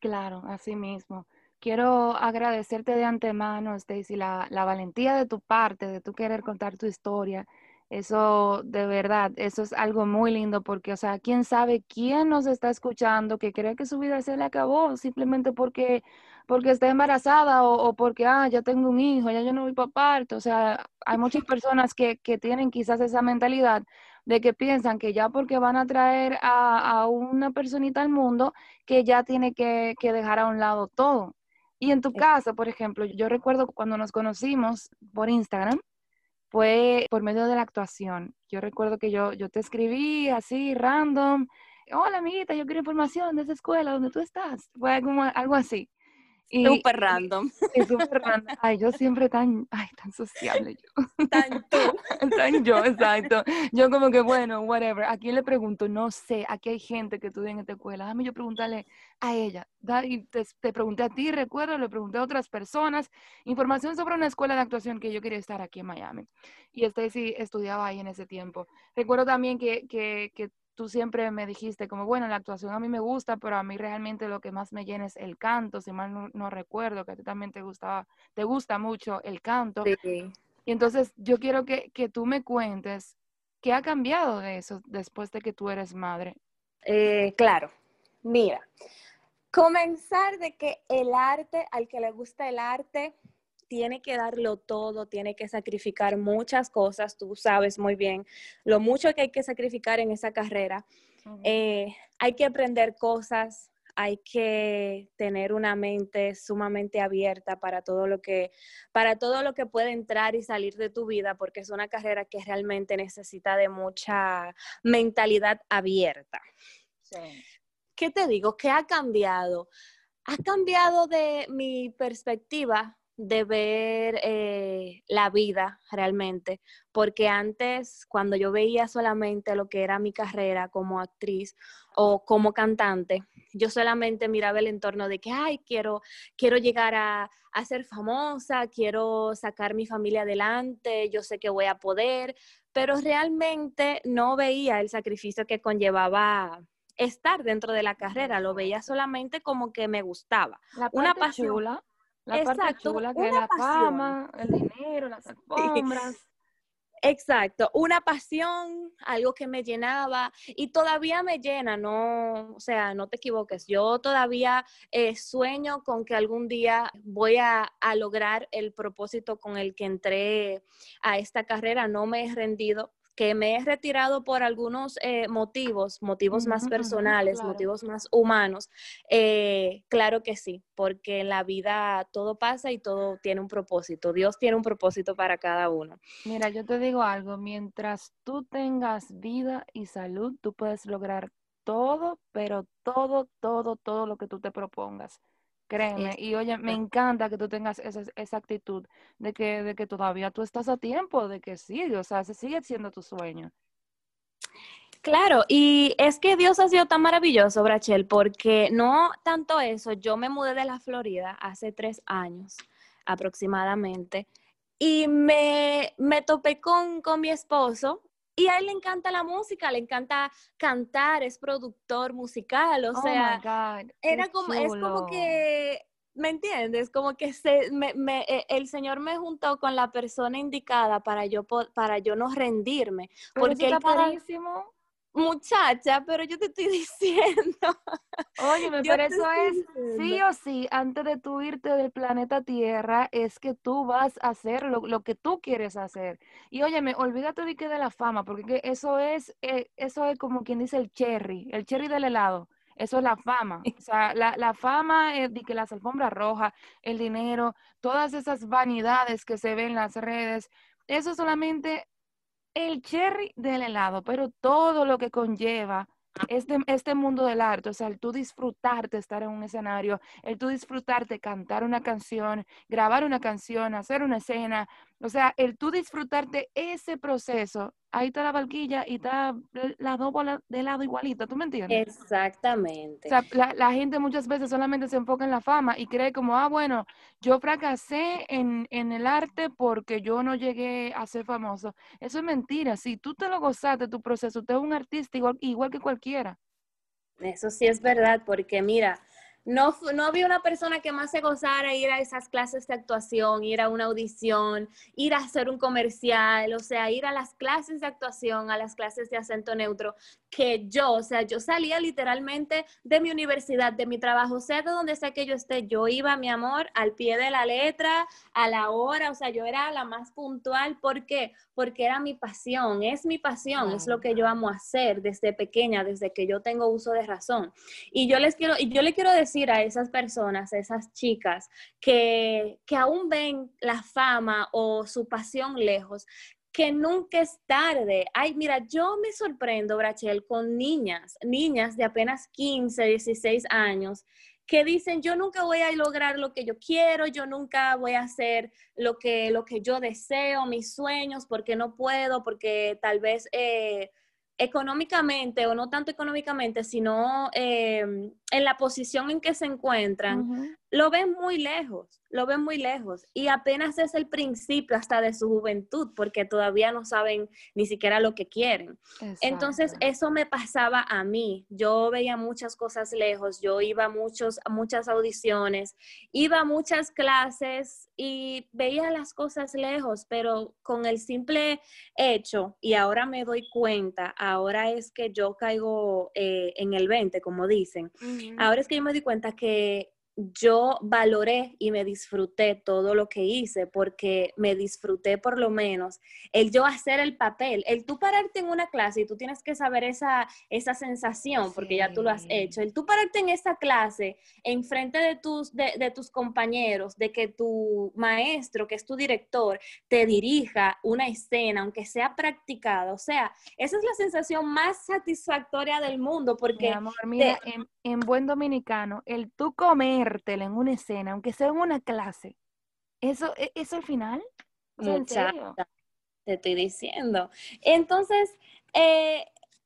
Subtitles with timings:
[0.00, 1.26] Claro, así mismo.
[1.60, 6.78] Quiero agradecerte de antemano, Stacy, la, la valentía de tu parte, de tu querer contar
[6.78, 7.46] tu historia
[7.90, 12.46] eso de verdad, eso es algo muy lindo porque, o sea, quién sabe quién nos
[12.46, 16.02] está escuchando que cree que su vida se le acabó simplemente porque,
[16.46, 19.88] porque está embarazada o, porque, ah, ya tengo un hijo, ya yo no voy para
[19.88, 20.36] parto.
[20.36, 23.82] O sea, hay muchas personas que, que tienen quizás esa mentalidad
[24.24, 28.52] de que piensan que ya porque van a traer a, a una personita al mundo,
[28.84, 31.34] que ya tiene que, que dejar a un lado todo.
[31.78, 35.78] Y en tu caso, por ejemplo, yo recuerdo cuando nos conocimos por Instagram,
[36.56, 38.34] fue por medio de la actuación.
[38.48, 41.46] Yo recuerdo que yo, yo te escribí así, random,
[41.92, 44.70] hola amiguita, yo quiero información de esa escuela donde tú estás.
[44.72, 45.90] Fue algo así.
[46.50, 47.50] Súper random.
[47.74, 48.56] Y súper random.
[48.60, 51.04] Ay, yo siempre tan, ay, tan sociable yo.
[51.30, 51.78] Tan tú.
[52.36, 53.42] tan yo, exacto.
[53.72, 55.04] Yo como que, bueno, whatever.
[55.04, 55.88] ¿A quién le pregunto?
[55.88, 56.46] No sé.
[56.48, 58.04] Aquí hay gente que estudia en esta escuela.
[58.04, 58.86] Déjame yo preguntarle
[59.20, 59.66] a ella.
[60.04, 63.10] Y te, te, pregunté a ti, recuerdo, le pregunté a otras personas.
[63.44, 66.28] Información sobre una escuela de actuación que yo quería estar aquí en Miami.
[66.72, 68.68] Y Stacy estudiaba ahí en ese tiempo.
[68.94, 72.88] Recuerdo también que, que, que tú siempre me dijiste como, bueno, la actuación a mí
[72.88, 75.90] me gusta, pero a mí realmente lo que más me llena es el canto, si
[75.90, 79.82] mal no, recuerdo, que a ti también te gustaba, te gusta mucho el canto.
[80.02, 80.30] Sí.
[80.64, 83.16] Y entonces yo quiero que, que, tú me cuentes
[83.60, 86.36] qué ha cambiado de eso después de que tú eres madre.
[86.84, 87.70] Eh, claro,
[88.22, 88.60] mira,
[89.50, 93.14] comenzar de que el arte, al que le gusta el arte,
[93.68, 98.26] tiene que darlo todo, tiene que sacrificar muchas cosas, tú sabes muy bien
[98.64, 100.86] lo mucho que hay que sacrificar en esa carrera.
[101.42, 108.20] Eh, hay que aprender cosas, hay que tener una mente sumamente abierta para todo lo
[108.20, 108.52] que
[108.92, 112.26] para todo lo que puede entrar y salir de tu vida porque es una carrera
[112.26, 116.40] que realmente necesita de mucha mentalidad abierta.
[117.96, 118.56] ¿Qué te digo?
[118.56, 119.68] ¿Qué ha cambiado?
[120.24, 126.60] Ha cambiado de mi perspectiva de ver eh, la vida realmente,
[126.92, 131.56] porque antes cuando yo veía solamente lo que era mi carrera como actriz
[131.94, 136.02] o como cantante, yo solamente miraba el entorno de que, ay, quiero,
[136.36, 141.64] quiero llegar a, a ser famosa, quiero sacar mi familia adelante, yo sé que voy
[141.64, 142.36] a poder,
[142.72, 146.62] pero realmente no veía el sacrificio que conllevaba
[146.96, 150.60] estar dentro de la carrera, lo veía solamente como que me gustaba.
[150.92, 151.78] Una pasión.
[152.26, 156.26] La parte chula que es la fama, el dinero, las alfombras.
[157.02, 163.06] Exacto, una pasión, algo que me llenaba y todavía me llena, no, o sea, no
[163.06, 168.72] te equivoques, yo todavía eh, sueño con que algún día voy a, a, lograr el
[168.72, 170.64] propósito con el que entré
[171.02, 176.02] a esta carrera, no me he rendido, que me he retirado por algunos eh, motivos,
[176.02, 178.68] motivos más personales, motivos más humanos,
[179.10, 184.12] eh, claro que sí, porque en la vida todo pasa y todo tiene un propósito.
[184.12, 185.98] Dios tiene un propósito para cada uno.
[186.24, 191.32] Mira, yo te digo algo, mientras tú tengas vida y salud, tú puedes lograr
[191.64, 195.20] todo, pero todo, todo, todo lo que tú te propongas.
[195.68, 198.86] Créeme, y oye, me encanta que tú tengas esa, esa actitud
[199.18, 202.34] de que, de que todavía tú estás a tiempo, de que sí, o sea, se
[202.34, 203.50] sigue siendo tu sueño.
[205.02, 210.16] Claro, y es que Dios ha sido tan maravilloso, Brachel, porque no tanto eso, yo
[210.16, 212.56] me mudé de la Florida hace tres años
[213.04, 214.26] aproximadamente
[214.78, 218.02] y me, me topé con, con mi esposo
[218.36, 223.02] y a él le encanta la música, le encanta cantar, es productor musical, o oh
[223.02, 225.80] sea, God, era como, es como que,
[226.14, 226.90] ¿me entiendes?
[226.90, 231.24] Como que se, me, me, e, el Señor me juntó con la persona indicada para
[231.24, 233.08] yo, para yo no rendirme.
[233.34, 234.22] Pero porque eso está él.
[235.16, 237.68] Muchacha, pero yo te estoy diciendo.
[238.38, 239.64] Oye, pero eso es
[239.96, 244.28] sí o sí, antes de tú irte del planeta Tierra, es que tú vas a
[244.28, 246.18] hacer lo, lo que tú quieres hacer.
[246.50, 250.44] Y óyeme, olvídate de que de la fama, porque eso es, eh, eso es como
[250.44, 252.48] quien dice el cherry, el cherry del helado.
[252.76, 253.62] Eso es la fama.
[253.78, 258.48] O sea, la, la fama es de que las alfombras rojas, el dinero, todas esas
[258.48, 260.50] vanidades que se ven en las redes,
[260.86, 261.86] eso solamente
[262.56, 265.86] el cherry del helado, pero todo lo que conlleva
[266.28, 270.38] este, este mundo del arte, o sea, el tú disfrutarte estar en un escenario, el
[270.38, 274.66] tú disfrutarte cantar una canción, grabar una canción, hacer una escena,
[275.02, 279.34] O sea, el tú disfrutarte ese proceso, ahí está la barquilla y está
[279.78, 281.88] las dos bolas de lado igualita, ¿tú me entiendes?
[281.88, 283.08] Exactamente.
[283.08, 286.12] O sea, la, la, gente muchas veces solamente se enfoca en la fama y cree
[286.12, 286.84] como, ah, bueno,
[287.22, 291.74] yo fracasé en, en el arte porque yo no llegué a ser famoso.
[291.98, 292.76] Eso es mentira.
[292.76, 296.38] Si tú te lo gozaste, tu proceso, tú eres un artista igual, igual que cualquiera.
[297.20, 299.00] Eso sí es verdad, porque mira,
[299.46, 303.44] no, no había una persona que más se gozara ir a esas clases de actuación,
[303.44, 307.80] ir a una audición, ir a hacer un comercial, o sea, ir a las clases
[307.80, 309.94] de actuación, a las clases de acento neutro,
[310.36, 314.70] que yo, o sea, yo salía literalmente de mi universidad, de mi trabajo, sea de
[314.70, 318.46] donde sea que yo esté, yo iba, mi amor, al pie de la letra, a
[318.46, 321.32] la hora, o sea, yo era la más puntual, ¿por qué?
[321.54, 325.84] Porque era mi pasión, es mi pasión, es lo que yo amo hacer desde pequeña,
[325.84, 327.50] desde que yo tengo uso de razón.
[327.90, 331.48] Y yo les quiero, y yo le quiero decir a esas personas, a esas chicas
[331.80, 336.04] que, que aún ven la fama o su pasión lejos,
[336.56, 338.06] que nunca es tarde.
[338.14, 344.06] Ay, mira, yo me sorprendo, Brachel, con niñas, niñas de apenas 15, 16 años,
[344.46, 348.00] que dicen, yo nunca voy a lograr lo que yo quiero, yo nunca voy a
[348.00, 353.28] hacer lo que, lo que yo deseo, mis sueños, porque no puedo, porque tal vez...
[353.32, 353.90] Eh,
[354.38, 360.90] económicamente o no tanto económicamente, sino em, en la posición en que se encuentran, lo
[360.90, 363.06] ven muy lejos, lo ven muy lejos.
[363.14, 367.98] Y apenas es el principio hasta de su juventud, porque todavía no saben ni siquiera
[367.98, 368.78] lo que quieren.
[369.22, 371.46] Entonces, eso me pasaba a mí.
[371.48, 375.76] Yo veía muchas cosas lejos, yo iba a, muchos, a muchas audiciones,
[376.12, 381.62] iba a muchas clases y veía las cosas lejos, pero con el simple
[381.96, 387.22] hecho, y ahora me doy cuenta, ahora es que yo caigo eh, en el 20,
[387.22, 387.90] como dicen.
[388.36, 393.08] Ahora es que yo me di cuenta que yo valoré y me disfruté todo lo
[393.08, 396.00] que hice porque me disfruté por lo menos
[396.32, 399.54] el yo hacer el papel, el tú pararte en una clase y tú tienes que
[399.54, 403.56] saber esa, esa sensación porque ya tú lo has hecho, el tú pararte en esa
[403.56, 408.96] clase en frente de tus, de, tus compañeros, de que tu maestro, que es tu
[408.96, 414.86] director, te dirija una escena, aunque sea practicada, o sea, esa es la sensación más
[414.86, 416.70] satisfactoria del mundo porque...
[416.70, 417.38] amor, mira,
[417.82, 419.54] en buen dominicano, el tú
[420.06, 422.36] comértela en una escena, aunque sea en una clase,
[423.00, 424.22] ¿eso, e, eso al final?
[424.76, 425.54] Muchacha,
[426.24, 427.30] te estoy diciendo.
[427.62, 428.30] Entonces,
[428.74, 429.24] eh,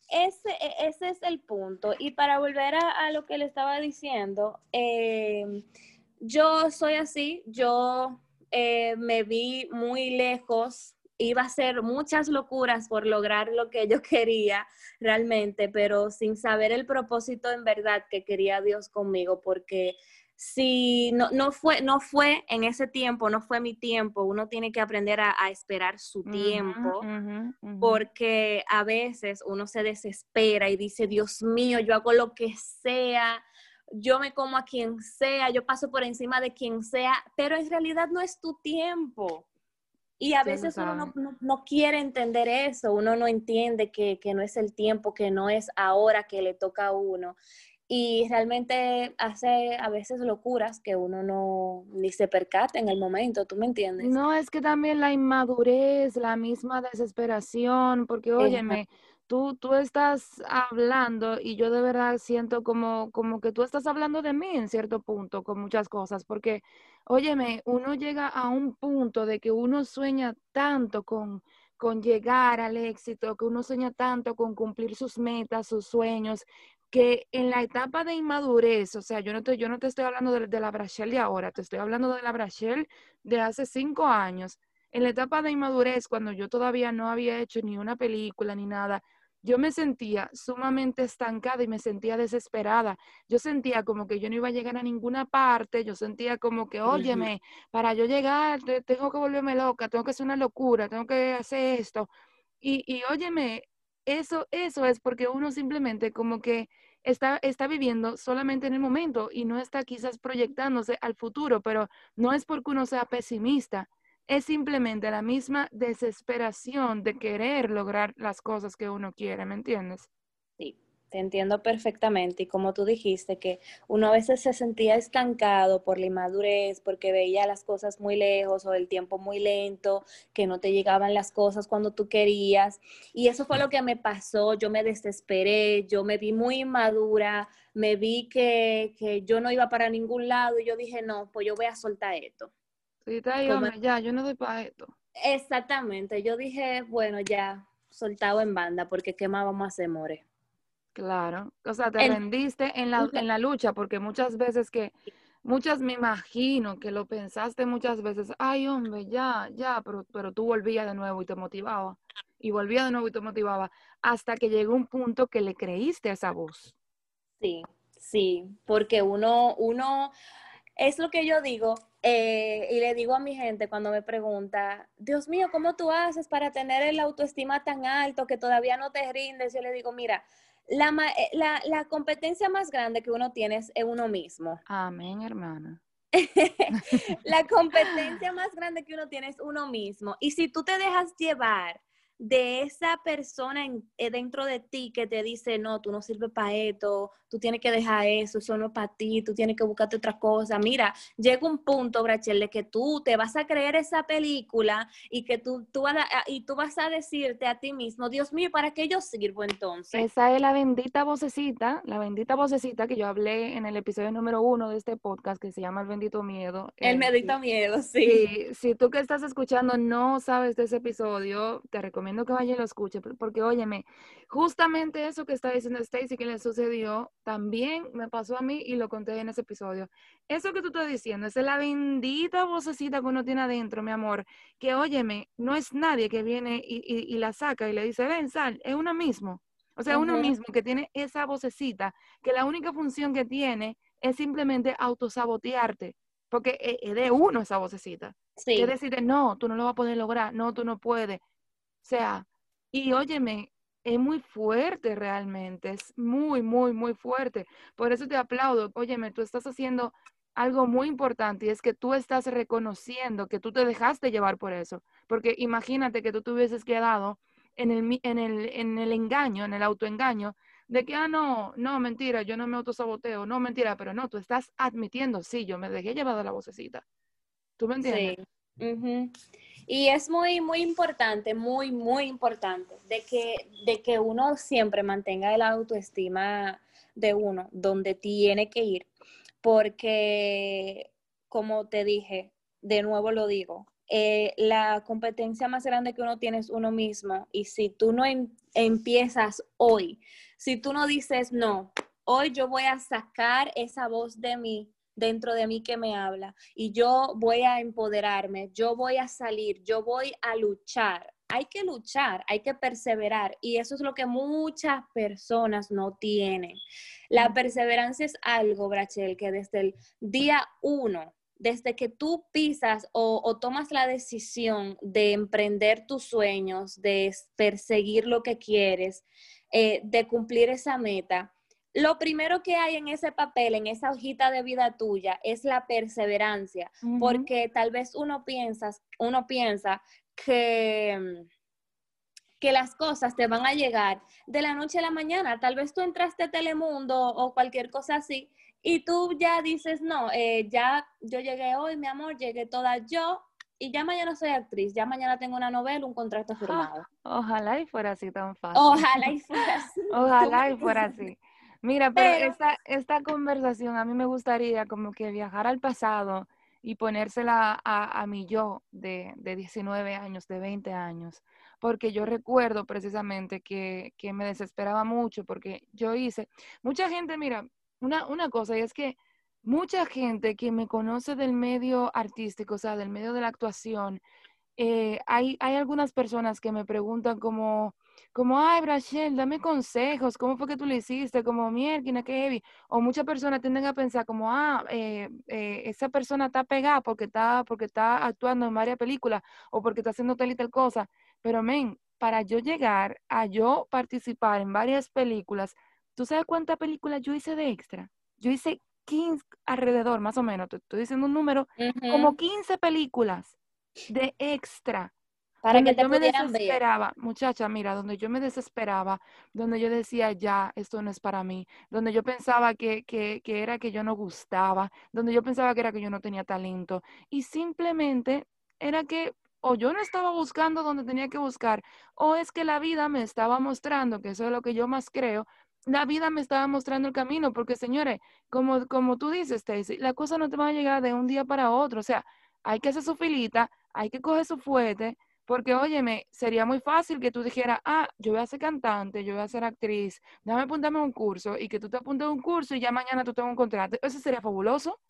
[0.08, 1.94] ese, e, ese, es el punto.
[1.98, 5.64] Y para volver a, lo que le estaba diciendo, eh,
[6.20, 13.06] yo soy así, yo eh, me vi muy lejos iba a hacer muchas locuras por
[13.06, 14.66] lograr lo que yo quería
[15.00, 19.96] realmente, pero sin saber el propósito en verdad que quería Dios conmigo, porque
[20.42, 24.72] si no, no, fue, no fue en ese tiempo, no fue mi tiempo, uno tiene
[24.72, 27.02] que aprender a, esperar su tiempo,
[27.78, 33.44] porque a veces uno se desespera y dice, Dios mío, yo hago lo que sea,
[33.92, 37.68] yo me como a quien sea, yo paso por encima de quien sea, pero en
[37.68, 39.46] realidad no es tu tiempo.
[40.18, 44.74] Y a veces uno no, quiere entender eso, uno no entiende que, no es el
[44.74, 47.36] tiempo, que no es ahora que le toca a uno.
[47.92, 53.46] Y realmente hace a veces locuras que uno no ni se percata en el momento,
[53.46, 54.08] ¿tú me entiendes?
[54.08, 58.86] No, es que también la inmadurez, la misma desesperación, porque óyeme,
[59.26, 64.22] tú, tú estás hablando y yo de verdad siento como, como que tú estás hablando
[64.22, 66.62] de mí en cierto punto con muchas cosas, porque
[67.12, 71.42] Óyeme, uno llega a un punto de que uno sueña tanto con,
[71.76, 76.44] con llegar al éxito, que uno sueña tanto con cumplir sus metas, sus sueños,
[76.90, 80.04] que en la etapa de inmadurez, o sea, yo no te, yo no te estoy
[80.04, 82.88] hablando de, la Brachel de ahora, te estoy hablando de la Brachel
[83.22, 84.58] de hace cinco años.
[84.90, 88.66] En la etapa de inmadurez, cuando yo todavía no había hecho ni una película ni
[88.66, 89.02] nada,
[89.42, 92.98] yo me sentía sumamente estancada y me sentía desesperada.
[93.28, 96.68] Yo sentía como que yo no iba a llegar a ninguna parte, yo sentía como
[96.68, 101.06] que, óyeme, para yo llegar tengo que volverme loca, tengo que hacer una locura, tengo
[101.06, 102.08] que hacer esto.
[102.60, 103.62] Y, y óyeme,
[104.04, 106.68] eso, eso es porque uno simplemente como que
[107.02, 111.88] está, está viviendo solamente en el momento y no está quizás proyectándose al futuro, pero
[112.16, 113.88] no es porque uno sea pesimista,
[114.26, 120.08] es simplemente la misma desesperación de querer lograr las cosas que uno quiere, ¿me entiendes?
[121.10, 122.44] Te entiendo perfectamente.
[122.44, 127.12] Y como tú dijiste, que uno a veces se sentía estancado por la inmadurez, porque
[127.12, 131.32] veía las cosas muy lejos o el tiempo muy lento, que no te llegaban las
[131.32, 132.80] cosas cuando tú querías.
[133.12, 134.54] Y eso fue lo que me pasó.
[134.54, 139.68] Yo me desesperé, yo me vi muy inmadura, me vi que, que yo no iba
[139.68, 142.52] para ningún lado y yo dije, no, pues yo voy a soltar esto
[143.06, 144.86] Sí, está ahí, hombre, ya, yo no doy para esto.
[145.24, 150.24] Exactamente, yo dije, bueno, ya, soltado en banda, porque qué más vamos a hacer, more.
[150.92, 154.92] Claro, o sea, te rendiste en la, en la lucha, porque muchas veces que,
[155.44, 160.46] muchas me imagino que lo pensaste muchas veces, ay hombre, ya, ya, pero, pero tú
[160.46, 161.96] volvías de nuevo y te motivaba,
[162.40, 163.70] y volvías de nuevo y te motivaba,
[164.02, 166.74] hasta que llegó un punto que le creíste a esa voz.
[167.40, 167.62] Sí,
[167.96, 170.10] sí, porque uno, uno,
[170.74, 174.88] es lo que yo digo, eh, y le digo a mi gente cuando me pregunta,
[174.96, 179.12] Dios mío, ¿cómo tú haces para tener el autoestima tan alto que todavía no te
[179.12, 179.52] rindes?
[179.52, 180.24] Yo le digo, mira,
[180.70, 184.58] la, eh, la, la competencia más grande que uno tiene es uno mismo.
[184.66, 185.82] Amén, hermana.
[187.24, 190.16] la competencia más grande que uno tiene es uno mismo.
[190.20, 191.80] Y si tú te dejas llevar
[192.20, 196.52] de esa persona eh, dentro de ti que te dice, no, tú no sirves para
[196.52, 199.96] esto, tú tienes que dejar eso, eso no es para ti, tú tienes que buscarte
[199.96, 200.58] otra cosa.
[200.58, 205.24] Mira, llega un punto, Brachel, de que tú te vas a creer esa película y
[205.24, 208.50] que tú, tú, vas a, y tú vas a decirte a ti mismo, Dios mío,
[208.52, 210.04] ¿para qué yo sirvo entonces?
[210.04, 214.42] Esa es la bendita vocecita, la bendita vocecita que yo hablé en el episodio número
[214.42, 216.70] uno de este podcast que se llama El bendito miedo.
[216.76, 218.10] El eh, bendito miedo, sí.
[218.10, 218.54] sí.
[218.54, 222.58] Si tú que estás escuchando no sabes de ese episodio, te recomiendo que vaya y
[222.58, 223.84] lo escuche, porque óyeme,
[224.28, 228.76] justamente eso que está diciendo Stacy que le sucedió, también me pasó a mí y
[228.76, 229.88] lo conté en ese episodio.
[230.28, 233.90] Eso que tú estás diciendo, esa es la bendita vocecita que uno tiene adentro, mi
[233.90, 234.24] amor,
[234.58, 238.60] que óyeme, no es nadie que viene y, la saca y le dice, ven, sal,
[238.64, 239.42] es uno mismo.
[239.76, 244.16] O sea, uno mismo que tiene esa vocecita, que la única función que tiene es
[244.16, 245.96] simplemente autosabotearte,
[246.28, 248.14] porque e, es de uno esa vocecita.
[248.36, 248.56] Sí.
[248.56, 251.20] Que decide, no, tú no lo vas a poder lograr, no, tú no puedes,
[251.82, 252.26] sea,
[252.72, 253.52] y óyeme,
[253.84, 257.46] es muy fuerte realmente, es muy, muy, muy fuerte.
[257.76, 258.70] Por eso te aplaudo.
[258.74, 259.92] Óyeme, tú estás haciendo
[260.34, 264.52] algo muy importante y es que tú estás reconociendo que tú te dejaste llevar por
[264.52, 264.82] eso.
[265.06, 267.18] Porque imagínate que tú te hubieses quedado
[267.56, 270.34] en el, en el, en el engaño, en el autoengaño,
[270.68, 274.18] de que, ah, no, no, mentira, yo no me autosaboteo, no, mentira, pero no, tú
[274.18, 276.86] estás admitiendo, sí, yo me dejé llevar la vocecita.
[277.56, 278.16] ¿Tú me entiendes?
[278.16, 278.24] Sí.
[279.72, 285.32] Y es muy, muy importante, muy, muy importante de que, de que uno siempre mantenga
[285.32, 286.60] el autoestima
[286.96, 288.88] de uno donde tiene que ir,
[289.40, 290.90] porque,
[291.28, 296.38] como te dije, de nuevo lo digo, eh, la competencia más grande que uno tiene
[296.38, 297.28] es uno mismo.
[297.30, 300.00] Y si tú no em, empiezas hoy,
[300.36, 305.34] si tú no dices, no, hoy yo voy a sacar esa voz de mí, dentro
[305.34, 309.82] de mí que me habla y yo voy a empoderarme, yo voy a salir, yo
[309.82, 311.12] voy a luchar.
[311.28, 316.56] Hay que luchar, hay que perseverar y eso es lo que muchas personas no tienen.
[317.08, 323.38] La perseverancia es algo, Brachel, que desde el día uno, desde que tú pisas o,
[323.40, 329.04] tomas la decisión de emprender tus sueños, de perseguir lo que quieres,
[329.50, 331.32] eh, de cumplir esa meta,
[331.74, 335.66] lo primero que hay en ese papel, en esa hojita de vida tuya, es la
[335.66, 339.82] perseverancia, porque tal vez uno piensa, uno piensa
[340.14, 341.26] que,
[342.40, 345.38] que las cosas te van a llegar de la noche a la mañana.
[345.38, 348.30] Tal vez tú entraste a Telemundo o cualquier cosa así
[348.62, 353.22] y tú ya dices, no, eh, ya yo llegué hoy, mi amor, llegué toda yo
[353.58, 356.86] y ya mañana soy actriz, ya mañana tengo una novela, un contrato firmado.
[357.02, 358.60] ojalá y fuera así tan fácil.
[358.60, 359.80] Ojalá y fuera así.
[359.92, 361.18] Ojalá y fuera así.
[361.62, 366.26] Mira, pero, esta, conversación a mí me gustaría como que viajar al pasado
[366.62, 371.22] y ponérsela a, a mi yo de, de 19 años, de 20 años,
[371.58, 376.28] porque yo recuerdo precisamente que, que, me desesperaba mucho, porque yo hice,
[376.62, 377.46] mucha gente, mira,
[377.80, 378.96] una, una cosa, y es que
[379.42, 384.00] mucha gente que me conoce del medio artístico, o sea, del medio de la actuación,
[384.56, 387.74] eh, hay, hay algunas personas que me preguntan como,
[388.12, 391.22] como, ay, Brachel, dame consejos, ¿cómo fue que tú le hiciste?
[391.22, 392.42] Como, mierda, qué heavy.
[392.68, 397.04] O muchas personas tienden a pensar como, ah, eh, eh, esa persona está pegada porque
[397.04, 400.88] está, porque está actuando en varias películas o porque está haciendo tal y tal cosa.
[401.22, 405.54] Pero, men, para yo llegar a yo participar en varias películas,
[405.94, 407.90] ¿tú sabes cuántas películas yo hice de extra?
[408.16, 411.46] Yo hice 15 alrededor, más o menos, te estoy diciendo un número,
[411.90, 413.38] como 15 películas
[413.88, 414.92] de extra.
[415.42, 419.00] Para que te yo me desesperaba, muchacha, mira, donde yo me desesperaba,
[419.32, 423.42] donde yo decía, ya, esto no es para mí, donde yo pensaba que, que, que
[423.42, 426.82] era que yo no gustaba, donde yo pensaba que era que yo no tenía talento,
[427.08, 428.26] y simplemente
[428.58, 431.62] era que o yo no estaba buscando donde tenía que buscar,
[431.94, 434.90] o es que la vida me estaba mostrando, que eso es lo que yo más
[434.90, 435.26] creo,
[435.66, 437.98] la vida me estaba mostrando el camino, porque señores,
[438.28, 441.24] como, como tú dices, Stacy, la cosa no te va a llegar de un día
[441.24, 442.04] para otro, o sea,
[442.42, 444.96] hay que hacer su filita, hay que coger su fuete,
[445.30, 449.14] porque óyeme, sería muy fácil que tú dijeras, ah, yo voy a ser cantante, yo
[449.14, 452.10] voy a ser actriz, déjame apuntarme a un curso y que tú te apuntes a
[452.10, 453.78] un curso y ya mañana tú tengas un contrato.
[453.80, 454.80] Eso sería fabuloso.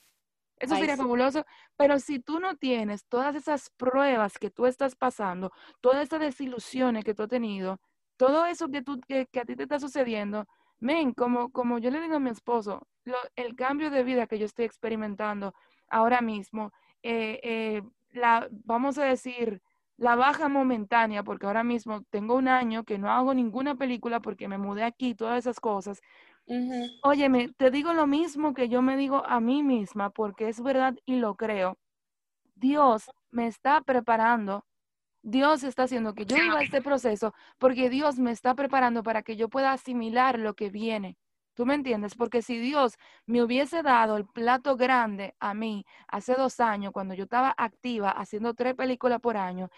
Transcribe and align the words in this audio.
Eso 0.56 0.76
sería 0.76 0.96
fabuloso, 0.96 1.44
pero 1.76 1.98
si 1.98 2.20
tú 2.20 2.40
no 2.40 2.56
tienes 2.56 3.04
todas 3.04 3.36
esas 3.36 3.68
pruebas 3.76 4.38
que 4.38 4.50
tú 4.50 4.64
estás 4.64 4.96
pasando, 4.96 5.52
todas 5.82 6.04
esas 6.04 6.20
desilusiones 6.20 7.04
que 7.04 7.12
tú 7.12 7.24
has 7.24 7.28
tenido, 7.28 7.78
todo 8.16 8.46
eso 8.46 8.70
que, 8.70 8.80
tú, 8.80 8.98
que, 9.06 9.28
a 9.38 9.44
ti 9.44 9.56
te 9.56 9.64
está 9.64 9.78
sucediendo, 9.78 10.46
men, 10.78 11.12
como, 11.12 11.50
como 11.50 11.78
yo 11.78 11.90
le 11.90 12.00
digo 12.00 12.16
a 12.16 12.18
mi 12.18 12.30
esposo, 12.30 12.88
el 13.36 13.56
cambio 13.56 13.90
de 13.90 14.04
vida 14.04 14.26
que 14.26 14.38
yo 14.38 14.46
estoy 14.46 14.64
experimentando 14.64 15.52
ahora 15.90 16.22
mismo, 16.22 16.72
eh, 17.02 17.40
eh, 17.42 17.82
la, 18.12 18.48
vamos 18.50 18.96
a 18.96 19.04
decir, 19.04 19.60
la 20.00 20.16
baja 20.16 20.48
momentánea, 20.48 21.22
porque 21.22 21.46
ahora 21.46 21.62
mismo 21.62 22.02
tengo 22.10 22.34
un 22.34 22.48
año 22.48 22.84
que 22.84 22.98
no 22.98 23.10
hago 23.10 23.34
ninguna 23.34 23.74
película 23.74 24.20
porque 24.20 24.48
me 24.48 24.56
mudé 24.56 24.82
aquí, 24.82 25.14
todas 25.14 25.38
esas 25.38 25.60
cosas, 25.60 26.00
Óyeme, 27.02 27.50
te 27.56 27.70
digo 27.70 27.92
lo 27.92 28.08
mismo 28.08 28.54
que 28.54 28.68
yo 28.68 28.82
me 28.82 28.96
digo 28.96 29.24
a 29.24 29.40
mí 29.40 29.62
misma, 29.62 30.10
porque 30.10 30.48
es 30.48 30.60
verdad 30.60 30.96
y 31.06 31.16
lo 31.16 31.36
creo. 31.36 31.78
Dios 32.56 33.08
me 33.30 33.46
está 33.46 33.80
preparando, 33.82 34.64
Dios 35.22 35.62
está 35.62 35.84
haciendo 35.84 36.14
que 36.14 36.26
yo 36.26 36.36
viva 36.36 36.60
este 36.62 36.82
proceso, 36.82 37.34
porque 37.58 37.88
Dios 37.88 38.18
me 38.18 38.32
está 38.32 38.54
preparando 38.54 39.04
para 39.04 39.22
que 39.22 39.36
yo 39.36 39.48
pueda 39.48 39.72
asimilar 39.72 40.40
lo 40.40 40.54
que 40.54 40.70
viene. 40.70 41.16
¿Tú 41.60 41.66
me 41.66 41.74
entiendes? 41.74 42.14
Porque 42.14 42.40
si 42.40 42.58
Dios 42.58 42.96
me 43.26 43.42
hubiese 43.42 43.82
dado 43.82 44.16
el 44.16 44.24
plato 44.24 44.78
grande 44.78 45.34
a 45.40 45.52
mí 45.52 45.84
hace 46.08 46.32
dos 46.32 46.58
años, 46.58 46.90
cuando 46.90 47.12
yo 47.12 47.24
estaba 47.24 47.54
activa 47.54 48.08
haciendo 48.08 48.54
tres 48.54 48.74
películas 48.74 49.20
por 49.20 49.36
año, 49.36 49.68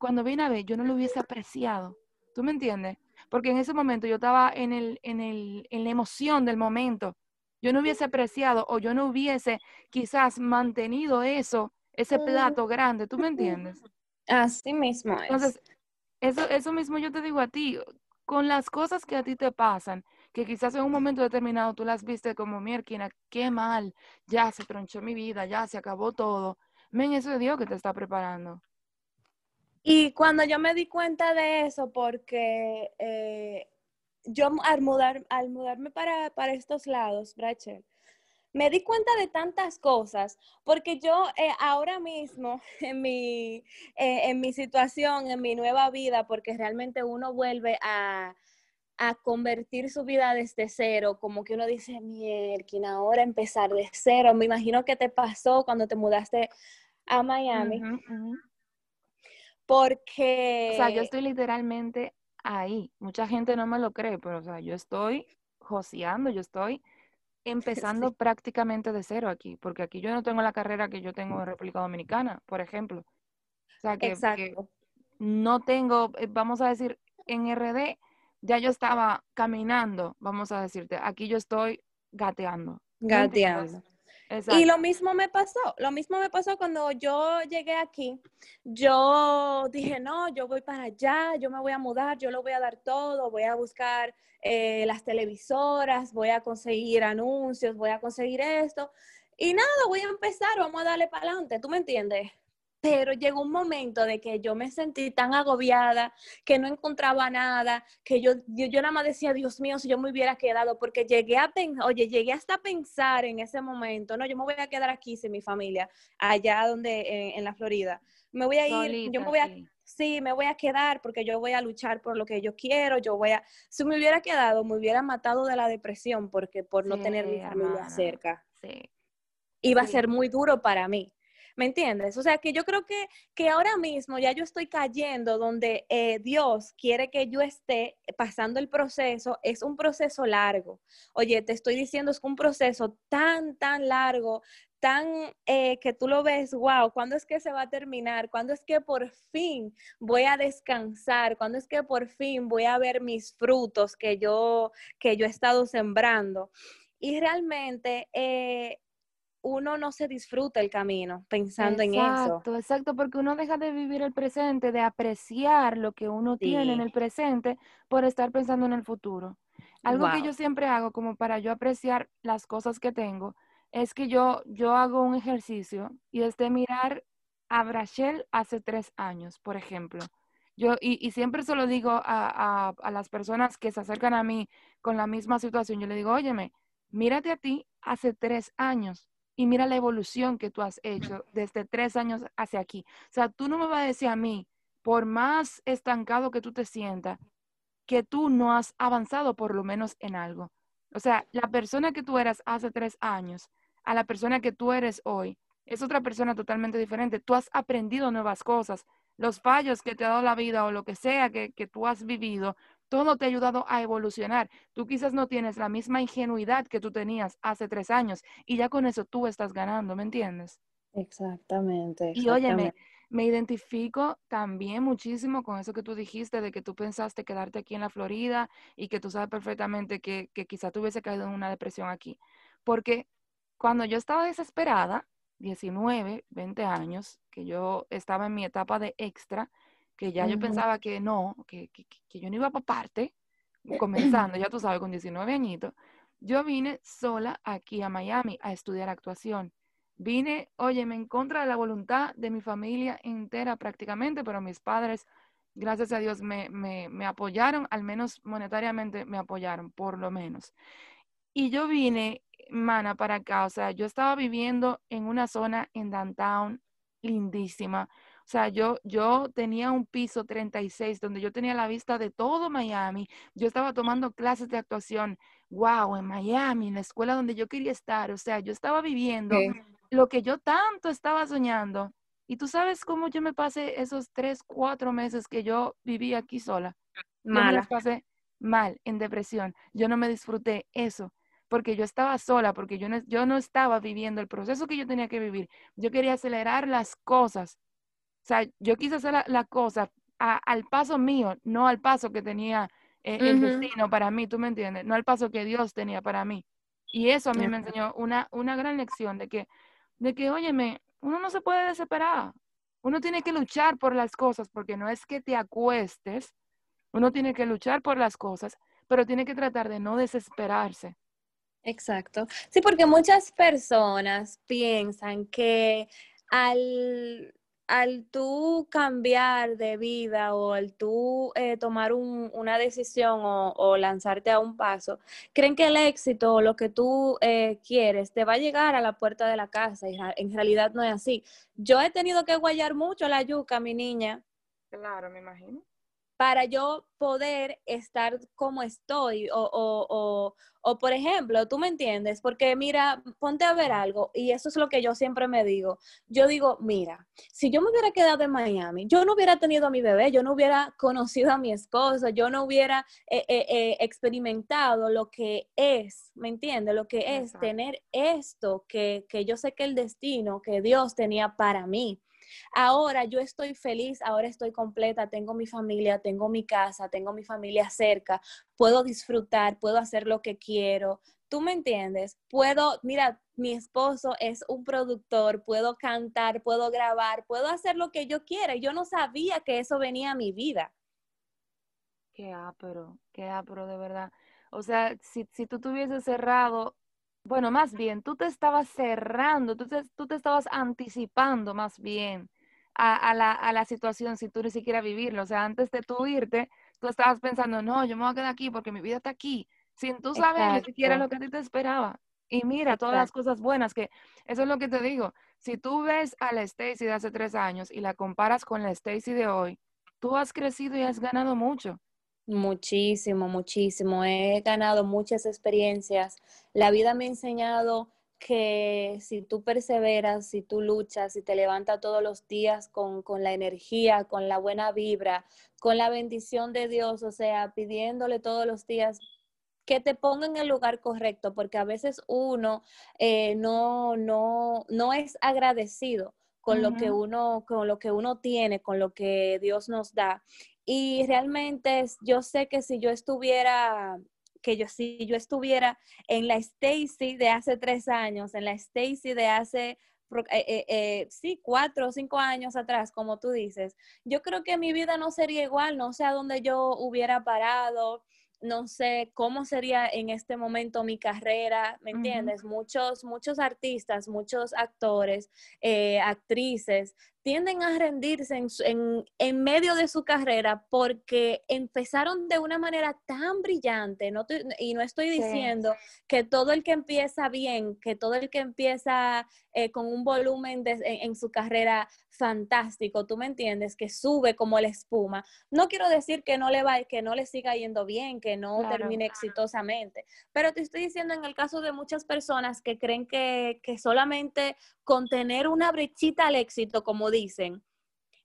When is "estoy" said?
61.02-61.20, 64.74-65.26, 66.40-66.82, 81.36-81.82, 134.44-134.68, 141.52-141.74, 348.64-349.30, 373.20-373.54, 374.28-374.52, 484.80-485.10, 500.60-500.82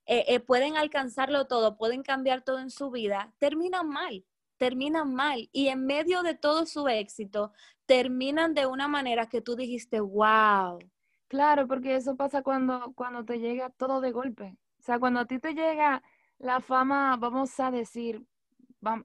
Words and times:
eh, 0.06 0.24
eh, 0.28 0.40
pueden 0.40 0.76
alcanzarlo 0.76 1.46
todo, 1.46 1.78
pueden 1.78 2.02
cambiar 2.02 2.42
todo 2.42 2.58
en 2.58 2.70
su 2.70 2.90
vida, 2.90 3.32
terminan 3.38 3.88
mal, 3.88 4.24
terminan 4.58 5.14
mal. 5.14 5.48
Y 5.52 5.68
en 5.68 5.86
medio 5.86 6.22
de 6.22 6.34
todo 6.34 6.66
su 6.66 6.88
éxito, 6.88 7.52
terminan 7.86 8.54
de 8.54 8.66
una 8.66 8.88
manera 8.88 9.28
que 9.28 9.40
tú 9.40 9.56
dijiste, 9.56 10.00
wow. 10.00 10.78
Claro, 11.34 11.66
porque 11.66 11.96
eso 11.96 12.14
pasa 12.16 12.42
cuando, 12.42 12.92
cuando 12.94 13.24
te 13.24 13.38
llega 13.40 13.68
todo 13.70 14.00
de 14.00 14.12
golpe. 14.12 14.56
O 14.78 14.82
sea, 14.82 14.98
cuando 15.00 15.18
a 15.20 15.26
ti 15.26 15.38
te 15.40 15.52
llega 15.54 16.00
la 16.38 16.60
fama, 16.60 17.16
vamos 17.16 17.58
a 17.58 17.70
decir, 17.72 18.24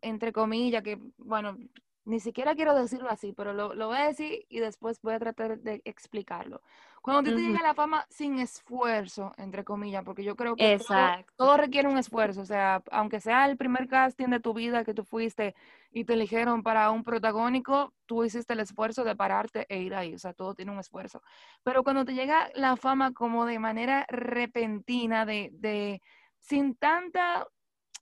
entre 0.02 0.32
comillas, 0.34 0.84
que 0.84 1.00
bueno, 1.18 1.58
ni 2.06 2.20
siquiera 2.20 2.56
quiero 2.56 2.74
decirlo 2.74 3.10
así, 3.10 3.34
pero 3.34 3.54
lo, 3.54 3.74
lo, 3.74 3.88
voy 3.88 3.98
a 3.98 4.08
decir 4.08 4.46
y 4.50 4.60
después 4.60 5.00
voy 5.02 5.14
a 5.14 5.20
tratar 5.20 5.60
de 5.60 5.82
explicarlo. 5.86 6.62
Cuando 7.02 7.32
te 7.32 7.42
llega 7.42 7.62
la 7.62 7.74
fama 7.74 8.06
sin 8.10 8.40
esfuerzo, 8.40 9.32
entre 9.38 9.64
comillas, 9.64 10.04
porque 10.04 10.24
yo 10.24 10.36
creo 10.36 10.56
que 10.56 10.80
todo, 10.86 10.98
todo, 11.38 11.58
requiere 11.58 11.88
un 11.88 11.98
esfuerzo, 11.98 12.42
o 12.42 12.46
sea, 12.46 12.84
aunque 12.92 13.22
sea 13.22 13.46
el 13.46 13.58
primer 13.58 13.88
casting 13.88 14.28
de 14.28 14.40
tu 14.40 14.54
vida 14.54 14.84
que 14.84 14.94
tú 14.94 15.04
fuiste 15.06 15.56
y 15.92 16.04
te 16.04 16.14
eligieron 16.14 16.62
para 16.62 16.92
un 16.92 17.04
protagónico, 17.04 17.94
tú 18.06 18.24
hiciste 18.26 18.54
el 18.54 18.60
esfuerzo 18.60 19.04
de 19.04 19.16
pararte 19.16 19.66
e 19.70 19.80
ir 19.80 19.96
ahí, 19.96 20.14
o 20.14 20.20
sea, 20.20 20.34
todo 20.34 20.56
tiene 20.56 20.72
un 20.72 20.80
esfuerzo. 20.80 21.22
Pero 21.64 21.84
cuando 21.84 22.04
te 22.04 22.14
llega 22.14 22.50
la 22.54 22.76
fama 22.76 23.14
como 23.14 23.46
de 23.46 23.60
manera 23.60 24.06
repentina, 24.10 25.26
de, 25.26 25.50
de 25.54 26.02
sin 26.38 26.76
tanta 26.76 27.48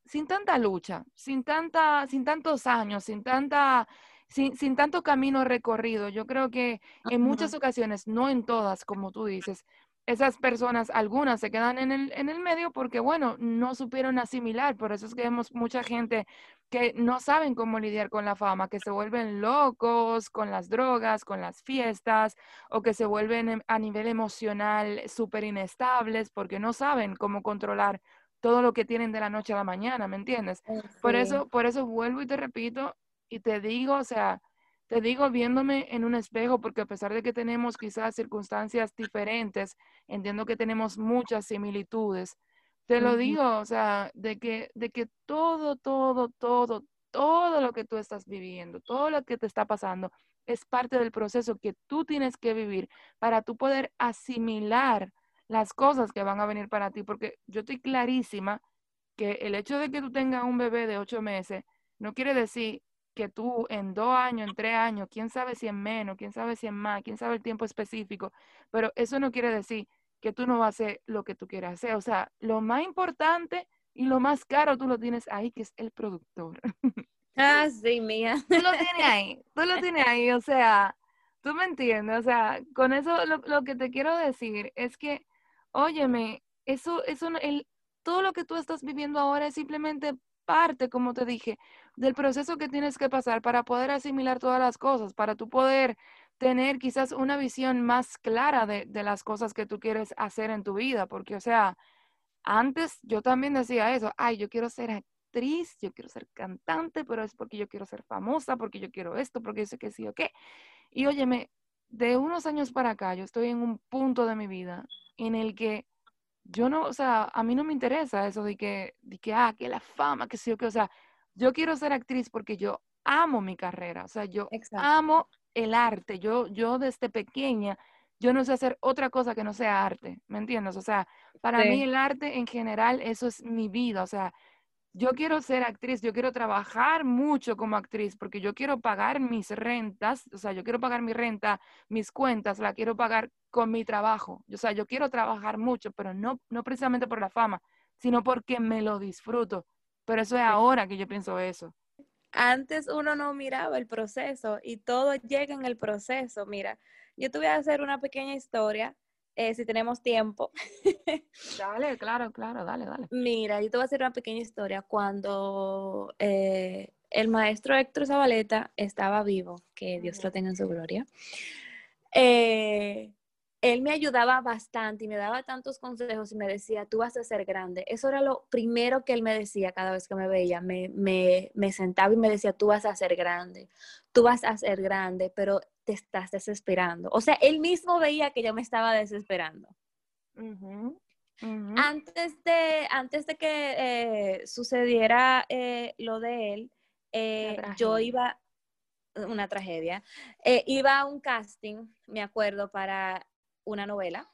sin 0.08 0.28
tanta 0.28 0.58
lucha, 0.58 1.04
sin 1.16 1.44
tanta, 1.44 2.08
sin 2.08 2.24
tantos 2.24 2.68
años, 2.68 3.04
sin 3.04 3.24
tanta, 3.24 3.88
sin, 4.30 4.56
sin 4.56 4.76
tanto 4.76 5.04
camino 5.04 5.44
recorrido. 5.44 6.10
Yo 6.10 6.26
creo 6.26 6.50
que 6.50 6.82
en 7.10 7.22
muchas 7.22 7.54
ocasiones, 7.54 8.08
no 8.08 8.30
en 8.30 8.46
todas, 8.46 8.86
como 8.86 9.12
tú 9.12 9.26
dices, 9.26 9.66
esas 10.08 10.38
personas, 10.38 10.90
algunas 10.90 11.42
se 11.42 11.52
quedan 11.52 11.78
en 11.78 11.92
el, 11.92 12.14
en 12.16 12.30
el 12.30 12.40
medio 12.40 12.72
porque, 12.72 13.02
bueno, 13.02 13.36
no 13.40 13.76
supieron 13.76 14.20
asimilar. 14.20 14.78
Por 14.78 14.94
eso 14.94 15.06
es 15.06 15.14
que 15.14 15.24
vemos 15.24 15.54
mucha 15.54 15.84
gente 15.84 16.26
que 16.70 16.94
no 16.96 17.20
saben 17.20 17.56
cómo 17.56 17.80
lidiar 17.80 18.10
con 18.10 18.24
la 18.24 18.36
fama, 18.36 18.70
que 18.70 18.80
se 18.80 18.90
vuelven 18.90 19.42
locos 19.42 20.30
con 20.30 20.50
las 20.50 20.70
drogas, 20.70 21.26
con 21.26 21.42
las 21.42 21.62
fiestas, 21.62 22.36
o 22.70 22.82
que 22.82 22.94
se 22.94 23.06
vuelven 23.06 23.50
em, 23.50 23.62
a 23.68 23.80
nivel 23.80 24.08
emocional 24.08 25.02
súper 25.08 25.44
inestables 25.44 26.30
porque 26.30 26.60
no 26.60 26.72
saben 26.72 27.16
cómo 27.16 27.42
controlar 27.44 28.02
todo 28.40 28.62
lo 28.62 28.74
que 28.74 28.86
tienen 28.86 29.12
de 29.12 29.20
la 29.20 29.30
noche 29.30 29.54
a 29.54 29.58
la 29.58 29.64
mañana, 29.64 30.08
¿me 30.08 30.16
entiendes? 30.16 30.62
Eh, 30.68 30.82
por 31.02 31.16
eso, 31.16 31.48
por 31.50 31.66
eso 31.66 31.86
vuelvo 31.86 32.22
y 32.22 32.28
te 32.28 32.38
repito 32.38 32.96
y 33.30 33.40
te 33.40 33.60
digo, 33.60 33.96
o 33.96 34.04
sea, 34.04 34.42
te 34.88 35.02
digo 35.02 35.30
viéndome 35.30 35.88
en 35.94 36.06
un 36.06 36.16
espejo, 36.16 36.62
porque 36.62 36.82
a 36.82 36.86
pesar 36.86 37.14
de 37.14 37.22
que 37.22 37.34
tenemos 37.34 37.78
quizás 37.78 38.16
circunstancias 38.16 38.96
diferentes, 38.96 39.76
entiendo 40.08 40.46
que 40.46 40.56
tenemos 40.56 40.98
muchas 40.98 41.46
similitudes. 41.46 42.38
Te 42.86 43.02
lo 43.02 43.18
digo, 43.18 43.58
o 43.58 43.66
sea, 43.66 44.10
de 44.14 44.40
que, 44.40 44.72
de 44.74 44.90
que 44.90 45.08
todo, 45.26 45.76
todo, 45.76 46.30
todo, 46.38 46.84
todo 47.12 47.60
lo 47.60 47.74
que 47.74 47.84
tú 47.84 47.98
estás 47.98 48.26
viviendo, 48.26 48.80
todo 48.80 49.10
lo 49.10 49.24
que 49.24 49.38
te 49.38 49.46
está 49.46 49.66
pasando, 49.66 50.10
es 50.46 50.64
parte 50.66 50.98
del 50.98 51.12
proceso 51.12 51.58
que 51.58 51.74
tú 51.88 52.06
tienes 52.06 52.38
que 52.38 52.54
vivir 52.54 52.88
para 53.20 53.42
tú 53.42 53.58
poder 53.58 53.92
asimilar 53.98 55.12
las 55.48 55.74
cosas 55.74 56.12
que 56.12 56.24
van 56.24 56.40
a 56.40 56.46
venir 56.46 56.70
para 56.70 56.92
ti, 56.92 57.04
porque 57.04 57.40
yo 57.48 57.62
estoy 57.62 57.80
clarísima 57.80 58.62
que 59.16 59.32
el 59.42 59.56
hecho 59.56 59.80
de 59.80 59.90
que 59.90 60.02
tú 60.02 60.12
tengas 60.12 60.44
un 60.44 60.58
bebé 60.58 60.88
de 60.88 60.98
ocho 60.98 61.22
meses 61.22 61.64
no 62.00 62.14
quiere 62.14 62.34
decir 62.34 62.82
que 63.16 63.30
tú 63.30 63.66
en 63.70 63.94
dos 63.94 64.16
años, 64.16 64.50
en 64.50 64.56
tres 64.56 64.76
años, 64.76 65.08
quién 65.10 65.30
sabe 65.30 65.56
si 65.56 65.68
en 65.68 65.82
menos, 65.82 66.18
quién 66.18 66.32
sabe 66.32 66.56
si 66.56 66.68
en 66.68 66.76
más, 66.76 67.02
quién 67.02 67.18
sabe 67.18 67.36
el 67.36 67.42
tiempo 67.42 67.66
específico, 67.66 68.32
pero 68.70 68.92
eso 68.96 69.20
no 69.20 69.32
quiere 69.32 69.52
decir 69.52 69.88
que 70.22 70.34
tú 70.34 70.46
no 70.46 70.60
vas 70.60 70.66
a 70.66 70.70
hacer 70.70 71.02
lo 71.06 71.24
que 71.24 71.36
tú 71.36 71.48
quieras 71.48 71.74
hacer. 71.74 71.96
O 71.96 72.02
sea, 72.02 72.32
lo 72.40 72.62
más 72.62 72.84
importante 72.84 73.68
y 73.94 74.06
lo 74.06 74.20
más 74.20 74.46
caro 74.46 74.78
tú 74.78 74.88
lo 74.88 75.00
tienes 75.00 75.28
ahí, 75.30 75.52
que 75.52 75.64
es 75.64 75.74
el 75.78 75.92
productor. 75.92 76.60
Ah, 77.40 77.70
sí, 77.70 78.02
mía. 78.02 78.36
Tú 78.50 78.56
lo 78.56 78.72
tienes 78.72 79.06
ahí, 79.06 79.40
tú 79.54 79.62
lo 79.64 79.80
tienes 79.80 80.08
ahí, 80.08 80.32
o 80.32 80.42
sea, 80.42 80.98
tú 81.42 81.54
me 81.54 81.66
entiendes, 81.66 82.18
o 82.18 82.24
sea, 82.24 82.60
con 82.74 82.94
eso 82.94 83.28
lo, 83.28 83.38
lo 83.46 83.64
que 83.64 83.76
te 83.76 83.92
quiero 83.92 84.18
decir 84.18 84.74
es 84.76 84.98
que 84.98 85.27
Óyeme, 85.80 86.42
eso, 86.66 87.04
eso, 87.06 87.30
el, 87.40 87.68
todo 88.02 88.24
lo 88.24 88.34
que 88.34 88.44
tú 88.44 88.56
estás 88.56 88.82
viviendo 88.84 89.20
ahora 89.20 89.46
es 89.46 89.54
simplemente 89.54 90.16
parte, 90.46 90.90
como 90.90 91.14
te 91.14 91.24
dije, 91.24 91.60
del 91.96 92.16
proceso 92.16 92.58
que 92.58 92.68
tienes 92.68 92.98
que 92.98 93.10
pasar 93.10 93.44
para 93.44 93.62
poder 93.62 93.92
asimilar 93.92 94.40
todas 94.40 94.60
las 94.60 94.80
cosas, 94.80 95.14
para 95.14 95.36
tú 95.36 95.50
poder 95.50 95.96
tener 96.40 96.80
quizás 96.80 97.12
una 97.12 97.38
visión 97.38 97.84
más 97.84 98.18
clara 98.18 98.66
de, 98.66 98.86
de, 98.88 99.04
las 99.04 99.24
cosas 99.24 99.54
que 99.54 99.68
tú 99.68 99.80
quieres 99.80 100.16
hacer 100.18 100.50
en 100.50 100.64
tu 100.64 100.74
vida, 100.74 101.06
porque, 101.06 101.36
o 101.36 101.40
sea, 101.40 101.78
antes 102.44 102.98
yo 103.04 103.22
también 103.22 103.54
decía 103.54 103.94
eso, 103.96 104.12
ay, 104.18 104.38
yo 104.38 104.50
quiero 104.50 104.70
ser 104.72 104.90
actriz, 104.92 105.78
yo 105.80 105.94
quiero 105.94 106.10
ser 106.10 106.28
cantante, 106.34 107.06
pero 107.06 107.24
es 107.24 107.36
porque 107.36 107.58
yo 107.58 107.68
quiero 107.68 107.86
ser 107.86 108.02
famosa, 108.04 108.58
porque 108.58 108.80
yo 108.80 108.90
quiero 108.90 109.16
esto, 109.18 109.42
porque 109.42 109.62
yo 109.62 109.68
sé 109.68 109.78
que 109.78 109.92
sí 109.92 110.08
o 110.08 110.14
qué. 110.14 110.32
Y 110.92 111.06
óyeme, 111.08 111.52
de 111.90 112.18
unos 112.18 112.46
años 112.46 112.72
para 112.72 112.92
acá, 112.92 113.16
yo 113.16 113.24
estoy 113.24 113.50
en 113.50 113.58
un 113.62 113.80
punto 113.90 114.26
de 114.26 114.36
mi 114.36 114.48
vida 114.48 114.86
en 115.18 115.36
el 115.36 115.56
que 115.56 115.86
yo 116.44 116.70
no, 116.70 116.84
o 116.84 116.94
sea, 116.94 117.30
a 117.34 117.44
mí 117.44 117.56
no 117.56 117.64
me 117.64 117.74
interesa 117.74 118.28
eso 118.28 118.44
de 118.44 118.56
que, 118.56 118.96
de 119.02 119.20
que, 119.20 119.34
ah, 119.34 119.54
que 119.58 119.68
la 119.68 119.80
fama, 119.80 120.28
que 120.28 120.38
sí 120.38 120.52
o 120.52 120.58
que, 120.58 120.68
o 120.68 120.72
sea, 120.72 120.90
yo 121.36 121.54
quiero 121.54 121.76
ser 121.76 121.94
actriz 121.94 122.30
porque 122.30 122.58
yo 122.58 122.82
amo 123.04 123.42
mi 123.42 123.56
carrera, 123.56 124.06
o 124.06 124.08
sea, 124.08 124.26
yo 124.26 124.50
amo 124.74 125.30
el 125.54 125.74
arte, 125.74 126.20
yo, 126.20 126.48
yo 126.48 126.78
desde 126.78 127.10
pequeña, 127.10 127.78
yo 128.20 128.34
no 128.34 128.44
sé 128.46 128.54
hacer 128.54 128.78
otra 128.82 129.10
cosa 129.10 129.36
que 129.36 129.44
no 129.44 129.54
sea 129.54 129.86
arte, 129.86 130.20
¿me 130.28 130.38
entiendes? 130.38 130.78
O 130.78 130.82
sea, 130.82 131.08
para 131.42 131.64
mí 131.66 131.84
el 131.84 131.96
arte 131.96 132.38
en 132.38 132.48
general, 132.48 133.02
eso 133.02 133.28
es 133.28 133.44
mi 133.44 133.70
vida, 133.70 134.04
o 134.04 134.08
sea, 134.08 134.34
yo 134.98 135.12
quiero 135.12 135.42
ser 135.42 135.62
actriz, 135.64 136.02
yo 136.02 136.12
quiero 136.12 136.32
trabajar 136.32 137.04
mucho 137.04 137.56
como 137.56 137.78
actriz 137.78 138.18
porque 138.18 138.42
yo 138.42 138.56
quiero 138.56 138.80
pagar 138.80 139.20
mis 139.20 139.52
rentas, 139.52 140.28
o 140.34 140.40
sea, 140.40 140.54
yo 140.54 140.64
quiero 140.64 140.80
pagar 140.80 141.04
mi 141.04 141.14
renta, 141.14 141.62
mis 141.88 142.12
cuentas, 142.12 142.58
la 142.58 142.74
quiero 142.74 142.96
pagar 142.96 143.30
con 143.52 143.70
mi 143.70 143.86
trabajo. 143.86 144.44
O 144.52 144.58
sea, 144.58 144.72
yo 144.72 144.88
quiero 144.88 145.10
trabajar 145.12 145.60
mucho, 145.60 145.92
pero 145.92 146.16
no, 146.16 146.40
no 146.50 146.64
precisamente 146.64 147.08
por 147.08 147.22
la 147.22 147.30
fama, 147.30 147.62
sino 147.98 148.24
porque 148.24 148.60
me 148.60 148.82
lo 148.82 148.98
disfruto. 148.98 149.68
Pero 150.04 150.24
eso 150.24 150.36
es 150.36 150.42
ahora 150.42 150.88
que 150.88 150.98
yo 150.98 151.08
pienso 151.08 151.38
eso. 151.38 151.76
Antes 152.32 152.88
uno 152.88 153.16
no 153.16 153.36
miraba 153.36 153.78
el 153.78 153.86
proceso 153.86 154.58
y 154.64 154.78
todo 154.78 155.14
llega 155.14 155.54
en 155.54 155.64
el 155.66 155.78
proceso. 155.78 156.48
Mira, 156.48 156.80
yo 157.16 157.30
te 157.30 157.38
voy 157.38 157.48
a 157.48 157.56
hacer 157.56 157.82
una 157.82 158.00
pequeña 158.02 158.34
historia 158.34 158.96
eh, 159.38 159.54
si 159.54 159.66
tenemos 159.66 160.02
tiempo. 160.02 160.52
dale, 161.60 161.98
claro, 162.00 162.32
claro, 162.32 162.66
dale, 162.66 162.86
dale. 162.86 163.08
Mira, 163.12 163.62
yo 163.62 163.70
te 163.70 163.78
voy 163.78 163.84
a 163.84 163.86
hacer 163.86 164.02
una 164.02 164.12
pequeña 164.12 164.42
historia. 164.42 164.82
Cuando 164.82 166.14
eh, 166.18 166.90
el 167.12 167.28
maestro 167.28 167.78
Héctor 167.78 168.08
Zabaleta 168.08 168.72
estaba 168.76 169.22
vivo, 169.22 169.62
que 169.76 170.02
Dios 170.02 170.24
lo 170.24 170.32
tenga 170.32 170.50
en 170.50 170.56
su 170.56 170.68
gloria, 170.68 171.06
eh, 172.16 173.14
él 173.62 173.82
me 173.84 173.92
ayudaba 173.92 174.42
bastante 174.42 175.06
y 175.06 175.08
me 175.08 175.18
daba 175.18 175.44
tantos 175.44 175.78
consejos 175.78 176.32
y 176.32 176.36
me 176.36 176.48
decía, 176.48 176.88
tú 176.88 176.98
vas 177.00 177.16
a 177.16 177.24
ser 177.24 177.46
grande. 177.46 177.86
Eso 177.88 178.10
era 178.10 178.22
lo 178.22 178.48
primero 178.50 179.06
que 179.06 179.14
él 179.14 179.22
me 179.22 179.38
decía 179.38 179.72
cada 179.72 179.92
vez 179.92 180.08
que 180.08 180.16
me 180.16 180.28
veía. 180.28 180.62
Me, 180.62 180.90
me, 180.90 181.52
me 181.54 181.72
sentaba 181.72 182.12
y 182.12 182.18
me 182.18 182.30
decía, 182.30 182.54
tú 182.54 182.68
vas 182.68 182.86
a 182.86 182.96
ser 182.96 183.16
grande, 183.16 183.70
tú 184.12 184.24
vas 184.24 184.44
a 184.44 184.58
ser 184.58 184.82
grande, 184.82 185.32
pero 185.36 185.62
te 185.88 185.94
estás 185.94 186.32
desesperando. 186.32 187.08
O 187.14 187.22
sea, 187.22 187.36
él 187.36 187.62
mismo 187.62 187.98
veía 187.98 188.32
que 188.32 188.44
yo 188.44 188.54
me 188.54 188.62
estaba 188.62 188.92
desesperando. 188.92 189.70
Antes, 191.40 192.44
de, 192.44 192.88
antes 192.92 193.26
de 193.26 193.38
que 193.38 193.76
eh, 193.78 194.48
sucediera 194.48 195.46
eh, 195.48 195.96
lo 195.98 196.20
de 196.20 196.54
él, 196.54 196.72
eh, 197.14 197.62
yo 197.78 198.00
iba, 198.00 198.38
una 199.16 199.48
tragedia, 199.48 200.04
iba 200.66 201.00
a 201.00 201.06
un 201.06 201.22
casting, 201.22 201.88
me 202.06 202.22
acuerdo, 202.22 202.70
para 202.70 203.26
una 203.64 203.88
novela. 203.88 204.30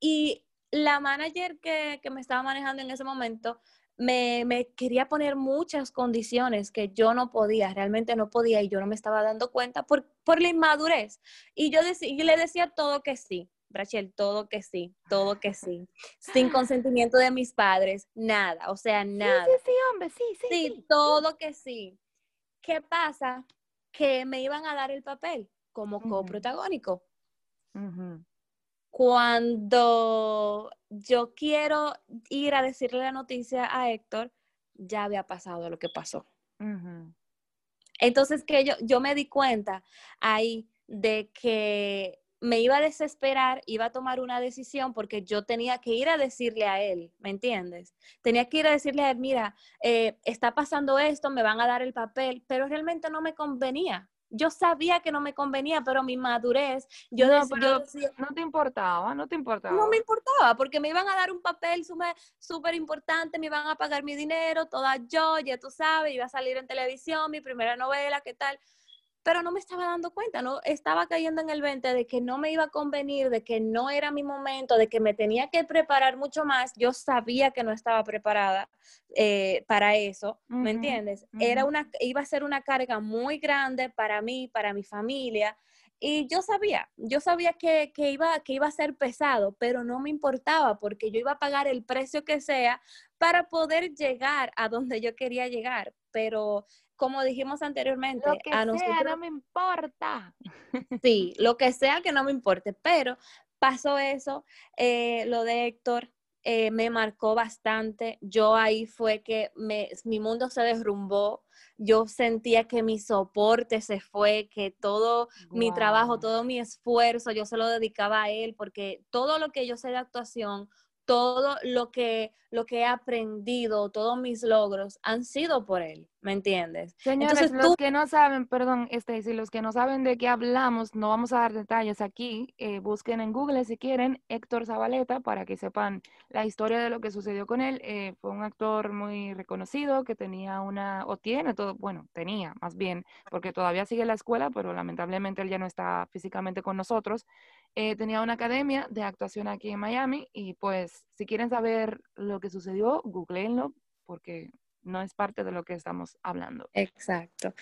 Y 0.00 0.42
la 0.70 1.00
manager 1.00 1.60
que, 1.60 2.00
me 2.10 2.22
estaba 2.22 2.42
manejando 2.42 2.80
en 2.80 2.90
ese 2.90 3.04
momento 3.04 3.60
me, 4.00 4.72
quería 4.76 5.08
poner 5.08 5.36
muchas 5.36 5.92
condiciones 5.92 6.72
que 6.72 6.88
yo 6.88 7.12
no 7.12 7.30
podía, 7.30 7.72
realmente 7.74 8.16
no 8.16 8.30
podía 8.30 8.62
y 8.62 8.68
yo 8.68 8.80
no 8.80 8.86
me 8.86 8.94
estaba 8.94 9.22
dando 9.22 9.52
cuenta 9.52 9.82
por, 9.82 10.06
por 10.24 10.40
la 10.40 10.48
inmadurez. 10.48 11.20
Y 11.54 11.70
yo 11.70 11.80
le 11.82 12.36
decía 12.36 12.70
todo 12.70 13.02
que 13.02 13.16
sí, 13.16 13.50
Rachel, 13.68 14.12
todo 14.14 14.48
que 14.48 14.62
sí, 14.62 14.94
todo 15.08 15.38
que 15.38 15.52
sí. 15.52 15.86
Sin 16.18 16.48
consentimiento 16.50 17.18
de 17.18 17.30
mis 17.30 17.52
padres, 17.52 18.08
nada, 18.14 18.70
o 18.70 18.76
sea, 18.76 19.04
nada. 19.04 19.44
Sí, 19.44 19.52
sí, 19.66 19.72
hombre, 19.92 20.10
sí, 20.10 20.24
sí. 20.40 20.46
Sí, 20.50 20.84
todo 20.88 21.36
que 21.36 21.52
sí. 21.52 21.98
¿Qué 22.62 22.80
pasa? 22.80 23.46
Que 23.92 24.24
me 24.24 24.40
iban 24.40 24.64
a 24.64 24.74
dar 24.74 24.90
el 24.90 25.02
papel 25.02 25.50
como 25.72 26.00
coprotagónico. 26.00 27.04
Cuando 28.90 30.70
yo 30.90 31.34
quiero 31.34 31.94
ir 32.28 32.54
a 32.54 32.62
decirle 32.62 33.00
la 33.00 33.12
noticia 33.12 33.68
a 33.70 33.90
Héctor, 33.90 34.32
ya 34.74 35.04
había 35.04 35.26
pasado 35.26 35.70
lo 35.70 35.78
que 35.78 35.88
pasó. 35.88 36.26
Entonces 37.98 38.44
que 38.44 38.64
yo, 38.64 38.74
yo 38.82 39.00
me 39.00 39.14
di 39.14 39.28
cuenta 39.28 39.84
ahí 40.20 40.68
de 40.86 41.30
que 41.32 42.20
me 42.40 42.60
iba 42.60 42.78
a 42.78 42.80
desesperar, 42.80 43.62
iba 43.66 43.86
a 43.86 43.92
tomar 43.92 44.18
una 44.20 44.40
decisión 44.40 44.94
porque 44.94 45.22
yo 45.22 45.44
tenía 45.44 45.78
que 45.78 45.92
ir 45.94 46.08
a 46.08 46.16
decirle 46.16 46.66
a 46.66 46.82
él, 46.82 47.12
¿me 47.18 47.30
entiendes? 47.30 47.94
Tenía 48.22 48.48
que 48.48 48.58
ir 48.58 48.66
a 48.66 48.72
decirle 48.72 49.02
a 49.02 49.10
él, 49.10 49.18
mira, 49.18 49.54
eh, 49.82 50.18
está 50.24 50.54
pasando 50.54 50.98
esto, 50.98 51.30
me 51.30 51.42
van 51.42 51.60
a 51.60 51.66
dar 51.66 51.82
el 51.82 51.92
papel, 51.92 52.42
pero 52.46 52.66
realmente 52.66 53.10
no 53.10 53.20
me 53.20 53.34
convenía 53.34 54.09
yo 54.30 54.50
sabía 54.50 55.00
que 55.00 55.12
no 55.12 55.20
me 55.20 55.34
convenía, 55.34 55.82
pero 55.82 56.02
mi 56.02 56.16
madurez, 56.16 56.86
yo, 57.10 57.26
No, 57.26 57.40
decía, 57.40 57.48
pero 57.50 57.66
yo 57.66 57.78
decía, 57.80 58.12
no 58.16 58.28
te 58.28 58.40
importaba, 58.40 59.14
no 59.14 59.26
te 59.26 59.34
importaba. 59.34 59.76
no 59.76 59.88
me 59.88 59.98
importaba, 59.98 60.56
porque 60.56 60.80
me 60.80 60.88
iban 60.88 61.08
a 61.08 61.16
dar 61.16 61.30
un 61.30 61.42
papel 61.42 61.84
súper 62.38 62.74
importante, 62.74 63.38
me 63.38 63.46
iban 63.46 63.66
a 63.66 63.74
pagar 63.74 64.02
mi 64.02 64.14
dinero, 64.14 64.66
toda 64.66 64.96
yo, 64.96 65.38
ya 65.40 65.58
tú 65.58 65.70
sabes, 65.70 66.14
iba 66.14 66.24
a 66.24 66.28
salir 66.28 66.56
en 66.56 66.66
televisión, 66.66 67.30
mi 67.30 67.40
primera 67.40 67.76
novela, 67.76 68.20
¿qué 68.20 68.34
tal? 68.34 68.58
Pero 69.30 69.44
no 69.44 69.52
me 69.52 69.60
estaba 69.60 69.84
dando 69.84 70.10
cuenta, 70.12 70.42
no 70.42 70.58
estaba 70.64 71.06
cayendo 71.06 71.40
en 71.40 71.50
el 71.50 71.62
20 71.62 71.94
de 71.94 72.04
que 72.04 72.20
no 72.20 72.36
me 72.36 72.50
iba 72.50 72.64
a 72.64 72.68
convenir, 72.70 73.30
de 73.30 73.44
que 73.44 73.60
no 73.60 73.88
era 73.88 74.10
mi 74.10 74.24
momento, 74.24 74.76
de 74.76 74.88
que 74.88 74.98
me 74.98 75.14
tenía 75.14 75.50
que 75.50 75.62
preparar 75.62 76.16
mucho 76.16 76.44
más. 76.44 76.72
Yo 76.76 76.92
sabía 76.92 77.52
que 77.52 77.62
no 77.62 77.70
estaba 77.70 78.02
preparada 78.02 78.68
eh, 79.14 79.64
para 79.68 79.94
eso, 79.94 80.40
¿me 80.58 80.72
Ujú, 80.72 80.72
entiendes? 80.72 81.26
Era 81.38 81.64
ujú. 81.64 81.64
una, 81.64 81.88
iba 82.00 82.20
a 82.20 82.24
ser 82.26 82.42
una 82.42 82.62
carga 82.62 82.98
muy 82.98 83.38
grande 83.38 83.88
para 83.88 84.20
mí, 84.20 84.48
para 84.52 84.74
mi 84.74 84.82
familia. 84.82 85.56
Y 86.00 86.26
yo 86.28 86.42
sabía, 86.42 86.90
yo 86.96 87.20
sabía 87.20 87.52
que, 87.52 87.92
que 87.94 88.10
iba, 88.10 88.40
que 88.40 88.54
iba 88.54 88.66
a 88.66 88.70
ser 88.72 88.96
pesado, 88.96 89.52
pero 89.58 89.84
no 89.84 90.00
me 90.00 90.10
importaba 90.10 90.78
porque 90.80 91.10
yo 91.12 91.20
iba 91.20 91.32
a 91.32 91.38
pagar 91.38 91.68
el 91.68 91.84
precio 91.84 92.24
que 92.24 92.40
sea 92.40 92.80
para 93.18 93.48
poder 93.48 93.92
llegar 93.94 94.50
a 94.56 94.68
donde 94.68 95.00
yo 95.00 95.14
quería 95.14 95.46
llegar. 95.48 95.94
Pero 96.10 96.66
como 97.00 97.22
dijimos 97.22 97.62
anteriormente, 97.62 98.28
Lo 98.28 98.36
que 98.36 98.50
a 98.50 98.56
sea, 98.56 98.64
nosotros 98.66 99.04
no 99.06 99.16
me 99.16 99.26
importa. 99.26 100.34
sí, 101.02 101.32
lo 101.38 101.56
que 101.56 101.72
sea 101.72 102.02
que 102.02 102.12
no 102.12 102.22
me 102.24 102.30
importe, 102.30 102.74
pero 102.74 103.16
pasó 103.58 103.96
eso, 103.96 104.44
eh, 104.76 105.24
lo 105.24 105.44
de 105.44 105.64
Héctor 105.66 106.10
eh, 106.42 106.70
me 106.70 106.90
marcó 106.90 107.34
bastante, 107.34 108.18
yo 108.20 108.54
ahí 108.54 108.84
fue 108.84 109.22
que 109.22 109.50
me, 109.56 109.88
mi 110.04 110.20
mundo 110.20 110.50
se 110.50 110.60
derrumbó, 110.60 111.42
yo 111.78 112.06
sentía 112.06 112.68
que 112.68 112.82
mi 112.82 112.98
soporte 112.98 113.80
se 113.80 114.00
fue, 114.00 114.50
que 114.52 114.70
todo 114.70 115.30
mi 115.50 115.72
trabajo, 115.72 116.20
todo 116.20 116.44
mi 116.44 116.58
esfuerzo, 116.58 117.30
yo 117.30 117.46
se 117.46 117.56
lo 117.56 117.66
dedicaba 117.66 118.24
a 118.24 118.30
él, 118.30 118.54
porque 118.54 119.02
todo 119.08 119.38
lo 119.38 119.52
que 119.52 119.66
yo 119.66 119.78
sé 119.78 119.88
de 119.88 119.96
actuación, 119.96 120.68
todo 121.06 121.56
lo 121.62 121.90
que, 121.90 122.34
lo 122.50 122.66
que 122.66 122.80
he 122.80 122.84
aprendido, 122.84 123.88
todos 123.88 124.18
mis 124.18 124.42
logros 124.42 124.98
han 125.02 125.24
sido 125.24 125.64
por 125.64 125.80
él, 125.80 126.09
¿me 126.22 126.32
entiendes? 126.32 126.94
Señores, 126.98 127.40
Entonces 127.40 127.56
los 127.56 127.66
tú, 127.68 127.74
que 127.76 127.90
no 127.90 128.06
saben, 128.06 128.46
perdón, 128.46 128.88
Stacy, 128.90 129.32
los 129.32 129.50
que 129.50 129.62
no 129.62 129.72
saben 129.72 130.04
de 130.04 130.18
qué 130.18 130.28
hablamos, 130.28 130.94
no 130.94 131.08
vamos 131.08 131.32
a 131.32 131.40
dar 131.40 131.52
detalles 131.52 132.00
aquí. 132.00 132.54
eh, 132.58 132.80
busquen 132.80 133.20
en 133.20 133.32
Google 133.32 133.64
si 133.64 133.78
quieren 133.78 134.22
Héctor 134.28 134.66
Zabaleta 134.66 135.20
para 135.20 135.44
que 135.44 135.56
sepan 135.56 136.02
la 136.28 136.44
historia 136.44 136.78
de 136.78 136.90
lo 136.90 137.00
que 137.00 137.10
sucedió 137.10 137.46
con 137.46 137.60
él. 137.60 137.80
Eh, 137.82 138.14
fue 138.20 138.30
un 138.30 138.42
actor 138.42 138.92
muy 138.92 139.34
reconocido 139.34 140.04
que 140.04 140.14
tenía 140.14 140.60
una, 140.60 141.06
o 141.06 141.16
tiene 141.16 141.54
todo, 141.54 141.74
bueno, 141.74 142.06
tenía 142.12 142.54
más 142.60 142.76
bien, 142.76 143.04
porque 143.30 143.52
todavía 143.52 143.86
sigue 143.86 144.04
la 144.04 144.14
escuela, 144.14 144.50
pero 144.50 144.72
lamentablemente 144.72 145.42
él 145.42 145.48
ya 145.48 145.58
no 145.58 145.66
está 145.66 146.06
físicamente 146.10 146.62
con 146.62 146.76
nosotros. 146.76 147.26
Eh, 147.74 147.96
tenía 147.96 148.20
una 148.22 148.34
academia 148.34 148.86
de 148.90 149.02
actuación 149.04 149.48
aquí 149.48 149.70
en 149.70 149.80
Miami 149.80 150.28
y 150.32 150.54
pues 150.54 151.06
si 151.14 151.24
quieren 151.24 151.48
saber 151.50 152.00
lo 152.16 152.40
que 152.40 152.50
sucedió, 152.50 153.00
googleenlo 153.04 153.72
porque 154.06 154.50
no 154.82 155.02
es 155.02 155.14
parte 155.14 155.44
de 155.44 155.52
lo 155.52 155.64
que 155.64 155.74
estamos 155.74 156.16
hablando. 156.22 156.68
Exacto. 156.74 157.54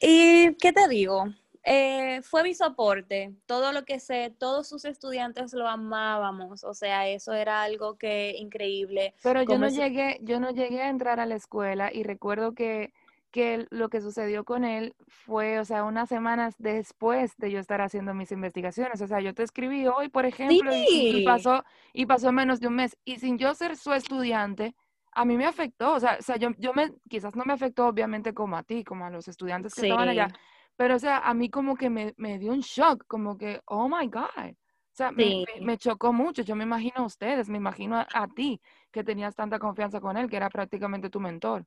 ¿Y 0.00 0.54
qué 0.56 0.72
te 0.72 0.88
digo? 0.88 1.26
Eh, 1.68 2.22
fue 2.22 2.44
mi 2.44 2.54
soporte, 2.54 3.34
todo 3.46 3.72
lo 3.72 3.84
que 3.84 3.98
sé, 3.98 4.32
todos 4.38 4.68
sus 4.68 4.84
estudiantes 4.84 5.52
lo 5.52 5.66
amábamos, 5.66 6.62
o 6.62 6.74
sea, 6.74 7.08
eso 7.08 7.32
era 7.32 7.62
algo 7.64 7.98
que 7.98 8.36
increíble. 8.38 9.14
Pero 9.20 9.42
yo 9.42 9.58
no 9.58 9.68
llegué, 9.68 10.18
yo 10.22 10.38
no 10.38 10.50
llegué 10.50 10.82
a 10.82 10.88
entrar 10.90 11.18
a 11.18 11.26
la 11.26 11.34
escuela 11.34 11.92
y 11.92 12.04
recuerdo 12.04 12.54
que, 12.54 12.92
que 13.32 13.66
lo 13.70 13.88
que 13.88 14.00
sucedió 14.00 14.44
con 14.44 14.64
él 14.64 14.94
fue, 15.08 15.58
o 15.58 15.64
sea, 15.64 15.82
unas 15.82 16.08
semanas 16.08 16.54
después 16.58 17.36
de 17.36 17.50
yo 17.50 17.58
estar 17.58 17.80
haciendo 17.80 18.14
mis 18.14 18.30
investigaciones. 18.30 19.00
O 19.00 19.08
sea, 19.08 19.20
yo 19.20 19.34
te 19.34 19.42
escribí 19.42 19.88
hoy, 19.88 20.08
por 20.08 20.24
ejemplo, 20.24 20.70
y, 20.72 20.82
y- 20.82 21.16
y 21.16 21.18
Sí, 21.18 21.24
pasó, 21.24 21.64
y 21.92 22.06
pasó 22.06 22.30
menos 22.30 22.60
de 22.60 22.68
un 22.68 22.76
mes. 22.76 22.96
Y 23.04 23.18
sin 23.18 23.38
yo 23.38 23.52
ser 23.54 23.76
su 23.76 23.92
estudiante, 23.92 24.76
a 25.16 25.24
mí 25.24 25.36
me 25.36 25.46
afectó. 25.46 25.94
O 25.94 26.00
sea, 26.00 26.16
o 26.20 26.22
sea, 26.22 26.36
yo, 26.36 26.50
yo 26.58 26.72
me, 26.74 26.92
quizás 27.08 27.34
no 27.36 27.44
me 27.44 27.52
afectó 27.54 27.86
obviamente 27.88 28.34
como 28.34 28.56
a 28.56 28.62
ti, 28.62 28.84
como 28.84 29.04
a 29.06 29.10
los 29.10 29.28
estudiantes 29.28 29.74
que 29.74 29.80
estaban 29.82 30.08
allá, 30.08 30.28
sí, 30.28 30.38
pero 30.76 30.96
o 30.96 30.98
sea, 30.98 31.18
a 31.18 31.34
mí 31.34 31.50
como 31.50 31.76
que 31.76 31.90
me, 31.90 32.14
me 32.16 32.38
dio 32.38 32.52
un 32.52 32.60
shock, 32.60 33.04
como 33.06 33.36
que, 33.38 33.60
oh 33.66 33.88
my 33.88 34.06
God. 34.08 34.50
O 34.52 34.96
sea, 34.96 35.12
me, 35.12 35.26
sí. 35.26 35.44
me- 35.54 35.60
me 35.62 35.78
chocó 35.78 36.12
mucho. 36.12 36.42
Yo 36.42 36.56
me 36.56 36.64
imagino 36.64 36.94
a 36.98 37.06
ustedes, 37.06 37.48
me 37.48 37.58
imagino 37.58 37.96
a, 37.98 38.06
a 38.12 38.28
ti, 38.28 38.60
que 38.90 39.04
tenías 39.04 39.34
tanta 39.34 39.58
confianza 39.58 40.00
con 40.00 40.16
él, 40.16 40.28
que 40.30 40.36
era 40.36 40.50
prácticamente 40.50 41.10
tu 41.10 41.20
mentor. 41.20 41.66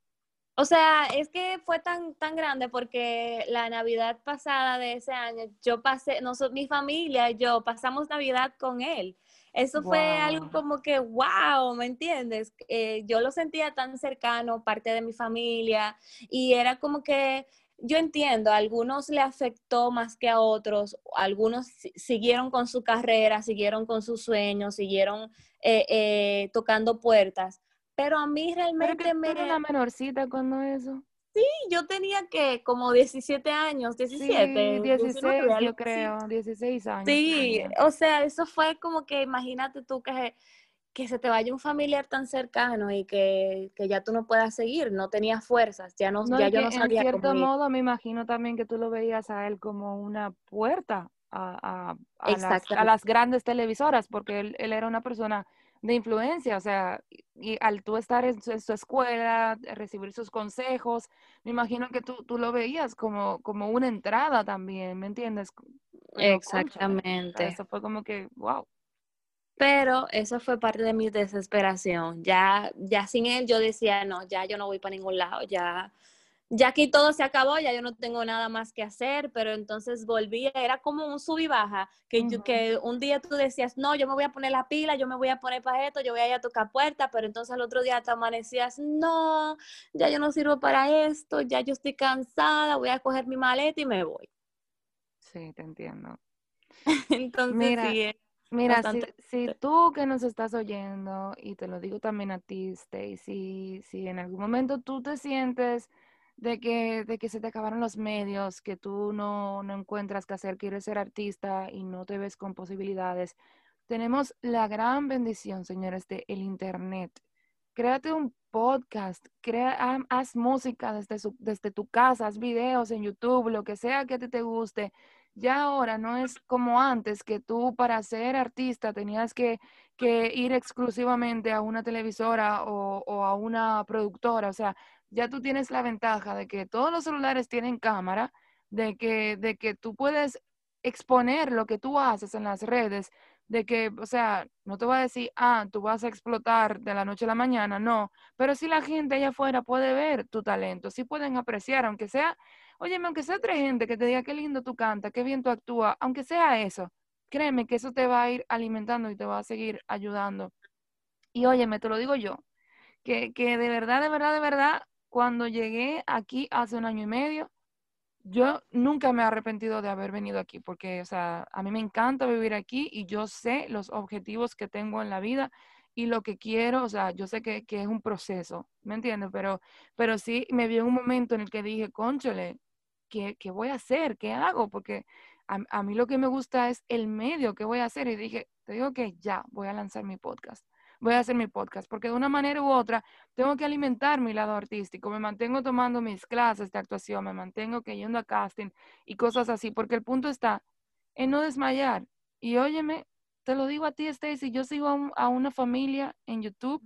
O 0.56 0.66
sea, 0.66 1.06
es 1.08 1.30
que 1.30 1.58
fue 1.66 1.80
tan, 1.80 2.16
tan 2.16 2.36
grande 2.36 2.68
porque 2.68 3.46
la 3.48 3.70
Navidad 3.70 4.20
pasada 4.24 4.78
de 4.78 4.94
ese 4.94 5.14
año, 5.14 5.44
yo 5.64 5.82
pasé, 5.82 6.20
nosotros, 6.22 6.52
mi 6.54 6.68
familia 6.68 7.32
yo 7.32 7.64
pasamos 7.64 8.10
Navidad 8.10 8.54
con 8.60 8.82
él. 8.82 9.18
Eso 9.54 9.84
fue 9.84 10.00
algo 10.18 10.50
como 10.52 10.82
que, 10.82 11.00
wow, 11.00 11.76
¿me 11.76 11.86
entiendes? 11.86 12.54
Eh, 12.68 13.04
yo 13.06 13.20
lo 13.22 13.32
sentía 13.32 13.74
tan 13.74 13.98
cercano, 13.98 14.64
parte 14.64 14.92
de 14.92 15.02
mi 15.02 15.14
familia, 15.14 15.98
y 16.30 16.54
era 16.54 16.80
como 16.80 17.04
que, 17.04 17.46
yo 17.78 17.98
entiendo, 17.98 18.52
a 18.52 18.58
algunos 18.58 19.10
le 19.10 19.22
afectó 19.22 19.92
más 19.92 20.18
que 20.18 20.30
a 20.30 20.40
otros, 20.40 20.98
algunos 21.16 21.68
si- 21.68 21.94
siguieron 21.96 22.52
con 22.52 22.68
su 22.68 22.84
carrera, 22.84 23.42
siguieron 23.42 23.86
con 23.86 24.02
sus 24.02 24.24
sueños, 24.24 24.76
siguieron 24.76 25.32
eh, 25.62 25.86
eh, 25.90 26.50
tocando 26.54 27.00
puertas, 27.00 27.62
pero 27.96 28.18
a 28.18 28.28
mí 28.28 28.54
Pero 28.78 28.96
que 28.98 29.06
realmente 29.06 29.12
tú 29.12 29.30
eras 29.30 29.44
me, 29.44 29.44
una 29.46 29.60
menorcita 29.60 30.28
cuando 30.30 30.62
eso. 30.62 31.04
Yo 31.70 31.86
tenía 31.88 32.28
que 32.28 32.64
como 32.64 32.92
17 32.92 33.52
años, 33.52 33.96
Sí, 33.98 34.08
17, 34.08 34.80
19, 34.82 34.98
16 34.98 35.50
algo 35.52 35.70
yo 35.70 35.76
creo, 35.76 36.28
16 36.28 36.88
años 36.88 37.16
Sí, 37.16 37.62
o 37.80 37.92
sea, 37.92 38.24
eso 38.24 38.46
fue 38.46 38.78
como 38.80 39.06
que 39.06 39.22
imagínate 39.22 39.84
tú 39.84 40.02
que, 40.02 40.36
que 40.94 41.08
se 41.08 41.20
te 41.20 41.30
vaya 41.30 41.54
un 41.54 41.60
familiar 41.60 42.08
tan 42.08 42.28
cercano 42.28 42.92
y 42.92 43.06
que, 43.06 43.72
que 43.76 43.88
ya 43.88 44.04
tú 44.04 44.12
no 44.12 44.26
puedas 44.28 44.56
seguir, 44.56 44.92
no 44.92 45.10
tenías 45.10 45.46
fuerzas, 45.46 45.96
ya 45.96 46.12
no, 46.12 46.26
No, 46.26 46.40
ya 46.40 46.50
yo 46.50 46.62
no 46.62 46.68
en 46.72 46.72
sabía 46.72 47.02
cierto 47.02 47.22
cómo 47.22 47.36
ir. 47.36 47.42
modo 47.42 47.70
me 47.70 47.80
imagino 47.80 48.26
también 48.26 48.58
que 48.58 48.66
tú 48.66 48.78
lo 48.78 48.90
veías 48.90 49.30
a 49.30 49.48
él 49.48 49.60
como 49.60 50.02
una 50.02 50.32
puerta 50.50 51.10
a, 51.32 51.92
a- 51.92 51.98
a 52.20 52.38
las, 52.38 52.64
a 52.72 52.84
las 52.86 53.04
grandes 53.06 53.44
televisoras, 53.44 54.08
porque 54.08 54.40
él, 54.40 54.56
él 54.60 54.74
era 54.74 54.88
una 54.88 55.02
persona 55.02 55.46
de 55.82 55.94
influencia, 55.94 56.58
o 56.58 56.60
sea, 56.60 57.02
y, 57.36 57.58
al 57.62 57.84
tú 57.84 57.98
estar 57.98 58.26
en 58.26 58.42
su, 58.42 58.52
en 58.52 58.62
su 58.62 58.74
escuela, 58.74 59.58
eh, 59.64 59.76
recibir 59.76 60.12
sus 60.12 60.30
consejos, 60.30 61.10
me 61.44 61.52
imagino 61.52 61.90
que 61.90 62.02
tú, 62.02 62.24
tú 62.26 62.38
lo 62.38 62.52
veías 62.52 62.96
como, 62.96 63.40
como 63.42 63.70
una 63.70 63.88
entrada 63.88 64.44
también, 64.44 65.00
¿me 65.00 65.08
entiendes? 65.08 65.50
O 66.12 66.20
sea, 66.20 66.34
Exactamente. 66.34 67.48
eso 67.48 67.66
fue 67.66 67.82
como 67.82 68.04
que, 68.04 68.28
wow. 68.36 68.68
Pero 69.56 70.08
eso 70.12 70.40
fue 70.40 70.58
parte 70.58 70.84
de 70.84 70.94
mi 70.94 71.10
desesperación. 71.10 72.24
Ya, 72.24 72.72
ya 72.76 73.08
sin 73.08 73.26
él 73.26 73.46
yo 73.46 73.60
decía, 73.60 74.06
no, 74.06 74.26
ya 74.28 74.46
yo 74.46 74.58
no 74.58 74.68
voy 74.68 74.80
para 74.80 74.96
ningún 74.96 75.18
lado, 75.18 75.44
ya, 75.44 75.92
ya 76.50 76.70
aquí 76.70 76.90
todo 76.90 77.14
se 77.14 77.24
acabó, 77.24 77.60
ya 77.60 77.74
yo 77.74 77.82
no 77.82 77.96
tengo 77.96 78.26
nada 78.26 78.50
más 78.50 78.74
que 78.74 78.84
hacer, 78.84 79.32
pero 79.32 79.52
entonces 79.54 80.06
volví, 80.06 80.52
era 80.56 80.80
como 80.82 81.06
un 81.08 81.20
sub 81.20 81.40
y 81.40 81.48
baja, 81.48 81.90
que, 82.10 82.26
yo- 82.28 82.44
que 82.44 82.78
un 82.82 83.00
día 83.00 83.20
tú 83.22 83.36
decías, 83.36 83.78
no, 83.78 83.96
yo 83.96 84.08
me 84.08 84.14
voy 84.14 84.24
a 84.24 84.32
poner 84.32 84.52
la 84.52 84.68
pila, 84.68 84.96
yo 84.96 85.08
me 85.08 85.16
voy 85.16 85.30
a 85.30 85.40
poner 85.40 85.62
para 85.62 85.88
esto, 85.88 86.02
yo 86.02 86.14
voy 86.14 86.22
a 86.22 86.28
ir 86.28 86.34
a 86.34 86.42
tocar 86.42 86.72
puerta, 86.72 87.10
pero 87.12 87.28
entonces 87.28 87.54
al 87.54 87.62
otro 87.62 87.82
día 87.84 88.02
te 88.02 88.12
amanecías, 88.12 88.80
no, 88.80 89.58
ya 89.94 90.10
yo 90.10 90.20
no 90.20 90.32
sirvo 90.32 90.60
para 90.60 91.06
esto, 91.08 91.42
ya 91.42 91.62
yo 91.62 91.74
estoy 91.74 91.96
cansada, 91.96 92.78
voy 92.78 92.90
a 92.90 93.00
coger 93.00 93.28
mi 93.28 93.38
maleta 93.38 93.82
y 93.82 93.86
me 93.86 94.04
voy. 94.04 94.30
Sí, 95.20 95.54
te 95.54 95.62
entiendo. 95.62 96.20
Entonces 97.12 97.76
Mira, 97.78 97.80
sí, 97.80 98.12
Mira, 98.52 98.82
bastante... 98.82 99.16
si 99.20 99.50
tú 99.60 99.92
que 99.94 100.06
nos 100.08 100.24
estás 100.24 100.54
oyendo, 100.56 101.34
y 101.38 101.56
te 101.56 101.68
lo 101.68 101.80
digo 101.80 102.00
también 102.00 102.32
a 102.32 102.40
ti, 102.40 102.70
Stacy, 102.70 103.82
si 103.84 104.08
en 104.08 104.20
algún 104.20 104.40
momento 104.42 104.80
tú 104.82 105.02
te 105.04 105.18
sientes 105.18 105.90
de 106.40 106.60
que, 106.60 107.04
de 107.06 107.18
que 107.18 107.30
se 107.30 107.40
te 107.42 107.48
acabaron 107.48 107.80
los 107.82 107.98
medios, 107.98 108.62
que 108.62 108.78
tú 108.78 109.14
no, 109.14 109.62
no 109.64 109.74
encuentras 109.76 110.26
qué 110.26 110.34
hacer, 110.36 110.58
quieres 110.58 110.86
ser 110.86 110.98
artista 110.98 111.70
y 111.72 111.84
no 111.84 112.06
te 112.06 112.18
ves 112.18 112.38
con 112.38 112.54
posibilidades, 112.54 113.36
tenemos 113.88 114.36
la 114.42 114.68
gran 114.68 115.08
bendición, 115.08 115.66
señores, 115.66 116.08
de 116.08 116.24
el 116.28 116.40
Internet. 116.42 117.12
Créate 117.74 118.14
un 118.14 118.34
podcast, 118.52 119.26
crea, 119.42 119.76
ha- 119.80 120.00
haz 120.10 120.36
música 120.36 120.94
desde, 120.94 121.20
su- 121.20 121.36
desde 121.40 121.72
tu 121.72 121.88
casa, 121.88 122.28
haz 122.28 122.38
videos 122.40 122.92
en 122.92 123.04
YouTube, 123.04 123.50
lo 123.50 123.64
que 123.64 123.76
sea 123.78 124.06
que 124.06 124.16
a 124.16 124.20
te 124.20 124.42
guste. 124.42 124.92
Ya 125.36 125.62
ahora 125.64 125.98
no 125.98 126.18
es 126.18 126.40
como 126.48 126.82
antes, 126.82 127.24
que 127.24 127.40
tú 127.40 127.74
para 127.76 128.02
ser 128.04 128.36
artista 128.36 128.92
tenías 128.94 129.34
que, 129.34 129.60
que 129.96 130.32
ir 130.36 130.52
exclusivamente 130.52 131.52
a 131.54 131.62
una 131.62 131.84
televisora 131.84 132.64
o, 132.66 133.04
o 133.06 133.24
a 133.26 133.36
una 133.36 133.84
productora. 133.86 134.50
O 134.50 134.54
sea, 134.54 134.76
ya 135.12 135.30
tú 135.30 135.42
tienes 135.42 135.72
la 135.72 135.82
ventaja 135.82 136.36
de 136.36 136.48
que 136.48 136.66
todos 136.66 136.92
los 136.92 137.04
celulares 137.04 137.48
tienen 137.50 137.80
cámara, 137.80 138.32
de 138.70 138.96
que, 138.98 139.38
de 139.38 139.58
que 139.58 139.76
tú 139.76 139.96
puedes 139.96 140.40
exponer 140.84 141.52
lo 141.52 141.66
que 141.66 141.80
tú 141.80 142.00
haces 142.00 142.34
en 142.36 142.44
las 142.46 142.64
redes, 142.64 143.10
de 143.48 143.66
que, 143.66 143.92
o 144.00 144.06
sea, 144.06 144.46
no 144.64 144.78
te 144.78 144.86
voy 144.86 144.98
a 144.98 145.00
decir, 145.02 145.32
ah, 145.36 145.66
tú 145.72 145.82
vas 145.82 146.04
a 146.04 146.08
explotar 146.08 146.80
de 146.82 146.94
la 146.94 147.04
noche 147.06 147.26
a 147.26 147.28
la 147.28 147.36
mañana, 147.36 147.80
no, 147.80 148.12
pero 148.38 148.56
sí 148.56 148.68
la 148.68 148.82
gente 148.82 149.16
allá 149.16 149.30
afuera 149.30 149.62
puede 149.64 149.94
ver 149.94 150.28
tu 150.28 150.44
talento, 150.44 150.92
sí 150.92 151.04
pueden 151.04 151.38
apreciar, 151.38 151.86
aunque 151.86 152.08
sea 152.08 152.38
Óyeme, 152.82 153.08
aunque 153.08 153.24
sea 153.24 153.40
tres 153.40 153.58
gente 153.58 153.88
que 153.88 153.98
te 153.98 154.06
diga 154.06 154.24
qué 154.24 154.34
lindo 154.34 154.62
tú 154.64 154.74
cantas, 154.76 155.12
qué 155.12 155.24
bien 155.24 155.44
tú 155.44 155.50
actúas, 155.50 155.98
aunque 156.00 156.24
sea 156.24 156.62
eso, 156.62 156.90
créeme 157.30 157.68
que 157.68 157.76
eso 157.76 157.92
te 157.92 158.08
va 158.08 158.24
a 158.24 158.32
ir 158.32 158.46
alimentando 158.48 159.10
y 159.12 159.18
te 159.18 159.26
va 159.26 159.40
a 159.40 159.44
seguir 159.44 159.82
ayudando. 159.88 160.54
Y 161.34 161.46
óyeme, 161.46 161.80
te 161.80 161.90
lo 161.90 161.98
digo 161.98 162.16
yo, 162.16 162.38
que, 163.04 163.34
que 163.34 163.58
de 163.58 163.70
verdad, 163.70 164.02
de 164.02 164.10
verdad, 164.10 164.34
de 164.34 164.40
verdad, 164.42 164.84
cuando 165.10 165.48
llegué 165.48 166.04
aquí 166.08 166.48
hace 166.52 166.78
un 166.78 166.86
año 166.86 167.04
y 167.04 167.08
medio, 167.08 167.52
yo 168.24 168.62
nunca 168.72 169.14
me 169.14 169.24
he 169.24 169.26
arrepentido 169.26 169.82
de 169.82 169.90
haber 169.90 170.12
venido 170.12 170.40
aquí 170.40 170.60
porque, 170.60 171.02
o 171.02 171.06
sea, 171.06 171.48
a 171.52 171.64
mí 171.64 171.72
me 171.72 171.80
encanta 171.80 172.26
vivir 172.26 172.54
aquí 172.54 172.90
y 172.92 173.06
yo 173.06 173.28
sé 173.28 173.68
los 173.70 173.90
objetivos 173.90 174.56
que 174.56 174.68
tengo 174.68 175.02
en 175.02 175.10
la 175.10 175.20
vida 175.20 175.52
y 175.96 176.06
lo 176.06 176.22
que 176.22 176.38
quiero, 176.38 176.84
o 176.84 176.90
sea, 176.90 177.12
yo 177.12 177.28
sé 177.28 177.42
que, 177.42 177.66
es 177.68 177.88
un 177.88 178.02
proceso, 178.02 178.70
¿me 178.84 178.96
entiendes? 178.96 179.30
Pero, 179.34 179.62
pero 179.96 180.18
sí 180.18 180.46
me 180.52 180.68
vi 180.68 180.78
en 180.78 180.86
un 180.86 180.94
momento 180.94 181.36
en 181.36 181.42
el 181.42 181.50
que 181.50 181.64
dije, 181.64 181.92
conchole, 181.92 182.58
¿qué, 183.10 183.36
¿qué, 183.40 183.52
voy 183.52 183.70
a 183.70 183.76
hacer? 183.76 184.18
¿Qué 184.18 184.34
hago? 184.34 184.70
Porque 184.70 185.06
a, 185.48 185.60
a, 185.72 185.84
mí 185.84 185.96
lo 185.96 186.08
que 186.08 186.18
me 186.18 186.28
gusta 186.28 186.70
es 186.70 186.84
el 186.90 187.08
medio 187.08 187.56
que 187.56 187.66
voy 187.66 187.80
a 187.80 187.86
hacer 187.86 188.08
y 188.08 188.16
dije, 188.16 188.48
te 188.66 188.74
digo 188.74 188.94
que 188.94 189.14
ya 189.20 189.44
voy 189.52 189.68
a 189.68 189.74
lanzar 189.74 190.04
mi 190.04 190.18
podcast 190.18 190.66
voy 191.00 191.14
a 191.14 191.20
hacer 191.20 191.36
mi 191.36 191.48
podcast, 191.48 191.90
porque 191.90 192.10
de 192.10 192.14
una 192.14 192.30
manera 192.30 192.62
u 192.62 192.70
otra 192.70 193.04
tengo 193.34 193.56
que 193.56 193.66
alimentar 193.66 194.20
mi 194.20 194.34
lado 194.34 194.54
artístico, 194.54 195.10
me 195.10 195.20
mantengo 195.20 195.64
tomando 195.64 196.02
mis 196.02 196.26
clases 196.26 196.72
de 196.72 196.80
actuación, 196.80 197.26
me 197.26 197.34
mantengo 197.34 197.82
que 197.82 197.96
yendo 197.96 198.20
a 198.20 198.24
casting 198.24 198.70
y 199.06 199.16
cosas 199.16 199.50
así, 199.50 199.72
porque 199.72 199.96
el 199.96 200.04
punto 200.04 200.30
está 200.30 200.64
en 201.16 201.32
no 201.32 201.42
desmayar. 201.42 202.06
Y 202.42 202.58
óyeme, 202.58 203.08
te 203.44 203.56
lo 203.56 203.68
digo 203.68 203.86
a 203.86 203.92
ti, 203.92 204.08
Stacy, 204.08 204.52
yo 204.52 204.64
sigo 204.64 205.12
a, 205.16 205.28
una 205.28 205.52
familia 205.52 206.16
en 206.26 206.42
YouTube 206.42 206.84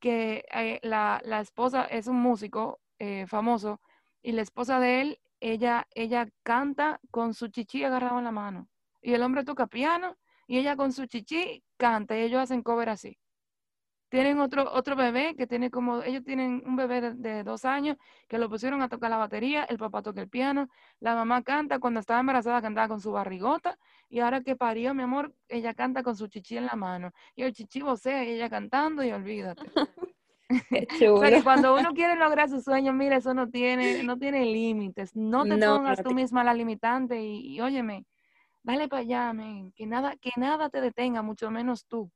que 0.00 0.44
eh, 0.52 0.80
la, 0.82 1.20
esposa 1.40 1.84
es 1.84 2.06
un 2.06 2.16
músico 2.20 2.80
eh, 2.98 3.26
famoso 3.26 3.80
y 4.22 4.32
la 4.32 4.42
esposa 4.42 4.80
de 4.80 5.00
él, 5.00 5.20
ella, 5.40 5.86
ella 5.94 6.28
canta 6.42 7.00
con 7.10 7.34
su 7.34 7.48
chichi 7.48 7.84
agarrado 7.84 8.18
en 8.18 8.24
la 8.24 8.32
mano. 8.32 8.68
Y 9.02 9.14
el 9.14 9.22
hombre 9.22 9.44
toca 9.44 9.66
piano 9.66 10.16
y 10.46 10.58
ella 10.58 10.76
con 10.76 10.92
su 10.92 11.06
chichi 11.06 11.62
canta 11.76 12.18
y 12.18 12.22
ellos 12.22 12.40
hacen 12.40 12.62
cover 12.62 12.88
así. 12.88 13.19
Tienen 14.10 14.40
otro, 14.40 14.70
otro 14.72 14.96
bebé 14.96 15.34
que 15.36 15.46
tiene 15.46 15.70
como, 15.70 16.02
ellos 16.02 16.24
tienen 16.24 16.62
un 16.66 16.76
bebé 16.76 17.14
de, 17.14 17.44
dos 17.44 17.64
años 17.64 17.96
que 18.28 18.38
lo 18.38 18.50
pusieron 18.50 18.82
a 18.82 18.88
tocar 18.88 19.08
la 19.08 19.16
batería, 19.16 19.64
el 19.64 19.78
papá 19.78 20.02
toca 20.02 20.20
el 20.20 20.28
piano, 20.28 20.68
la 20.98 21.14
mamá 21.14 21.42
canta, 21.42 21.78
cuando 21.78 22.00
estaba 22.00 22.20
embarazada 22.20 22.60
cantaba 22.60 22.88
con 22.88 23.00
su 23.00 23.12
barrigota 23.12 23.78
y 24.08 24.20
ahora 24.20 24.42
que 24.42 24.56
parió, 24.56 24.92
mi 24.94 25.04
amor, 25.04 25.32
ella 25.48 25.74
canta 25.74 26.02
con 26.02 26.16
su 26.16 26.26
chichi 26.26 26.56
en 26.56 26.66
la 26.66 26.74
mano 26.74 27.12
y 27.34 27.44
el 27.44 27.52
chichi 27.52 27.80
vocea 27.80 28.24
y 28.24 28.30
ella 28.32 28.50
cantando 28.50 29.02
y 29.02 29.12
olvídate. 29.12 29.62
o 31.14 31.20
sea 31.20 31.30
que 31.30 31.42
cuando 31.42 31.74
uno 31.76 31.90
quiere 31.94 32.16
lograr 32.16 32.48
su 32.48 32.60
sueño, 32.60 32.92
mira, 32.92 33.16
eso 33.16 33.34
no 33.34 33.48
tiene, 33.48 34.02
no 34.02 34.18
tiene 34.18 34.44
límites. 34.44 35.14
No 35.14 35.44
te 35.44 35.56
pongas 35.58 36.02
tú 36.02 36.12
misma 36.12 36.44
la 36.44 36.54
limitante 36.54 37.22
y, 37.22 37.60
óyeme, 37.60 38.04
dale 38.62 38.88
para 38.88 39.02
allá, 39.02 39.32
que 39.74 39.86
nada, 39.86 40.16
que 40.16 40.32
nada 40.36 40.68
te 40.68 40.80
detenga, 40.80 41.22
mucho 41.22 41.50
menos 41.50 41.86
tú. 41.86 42.10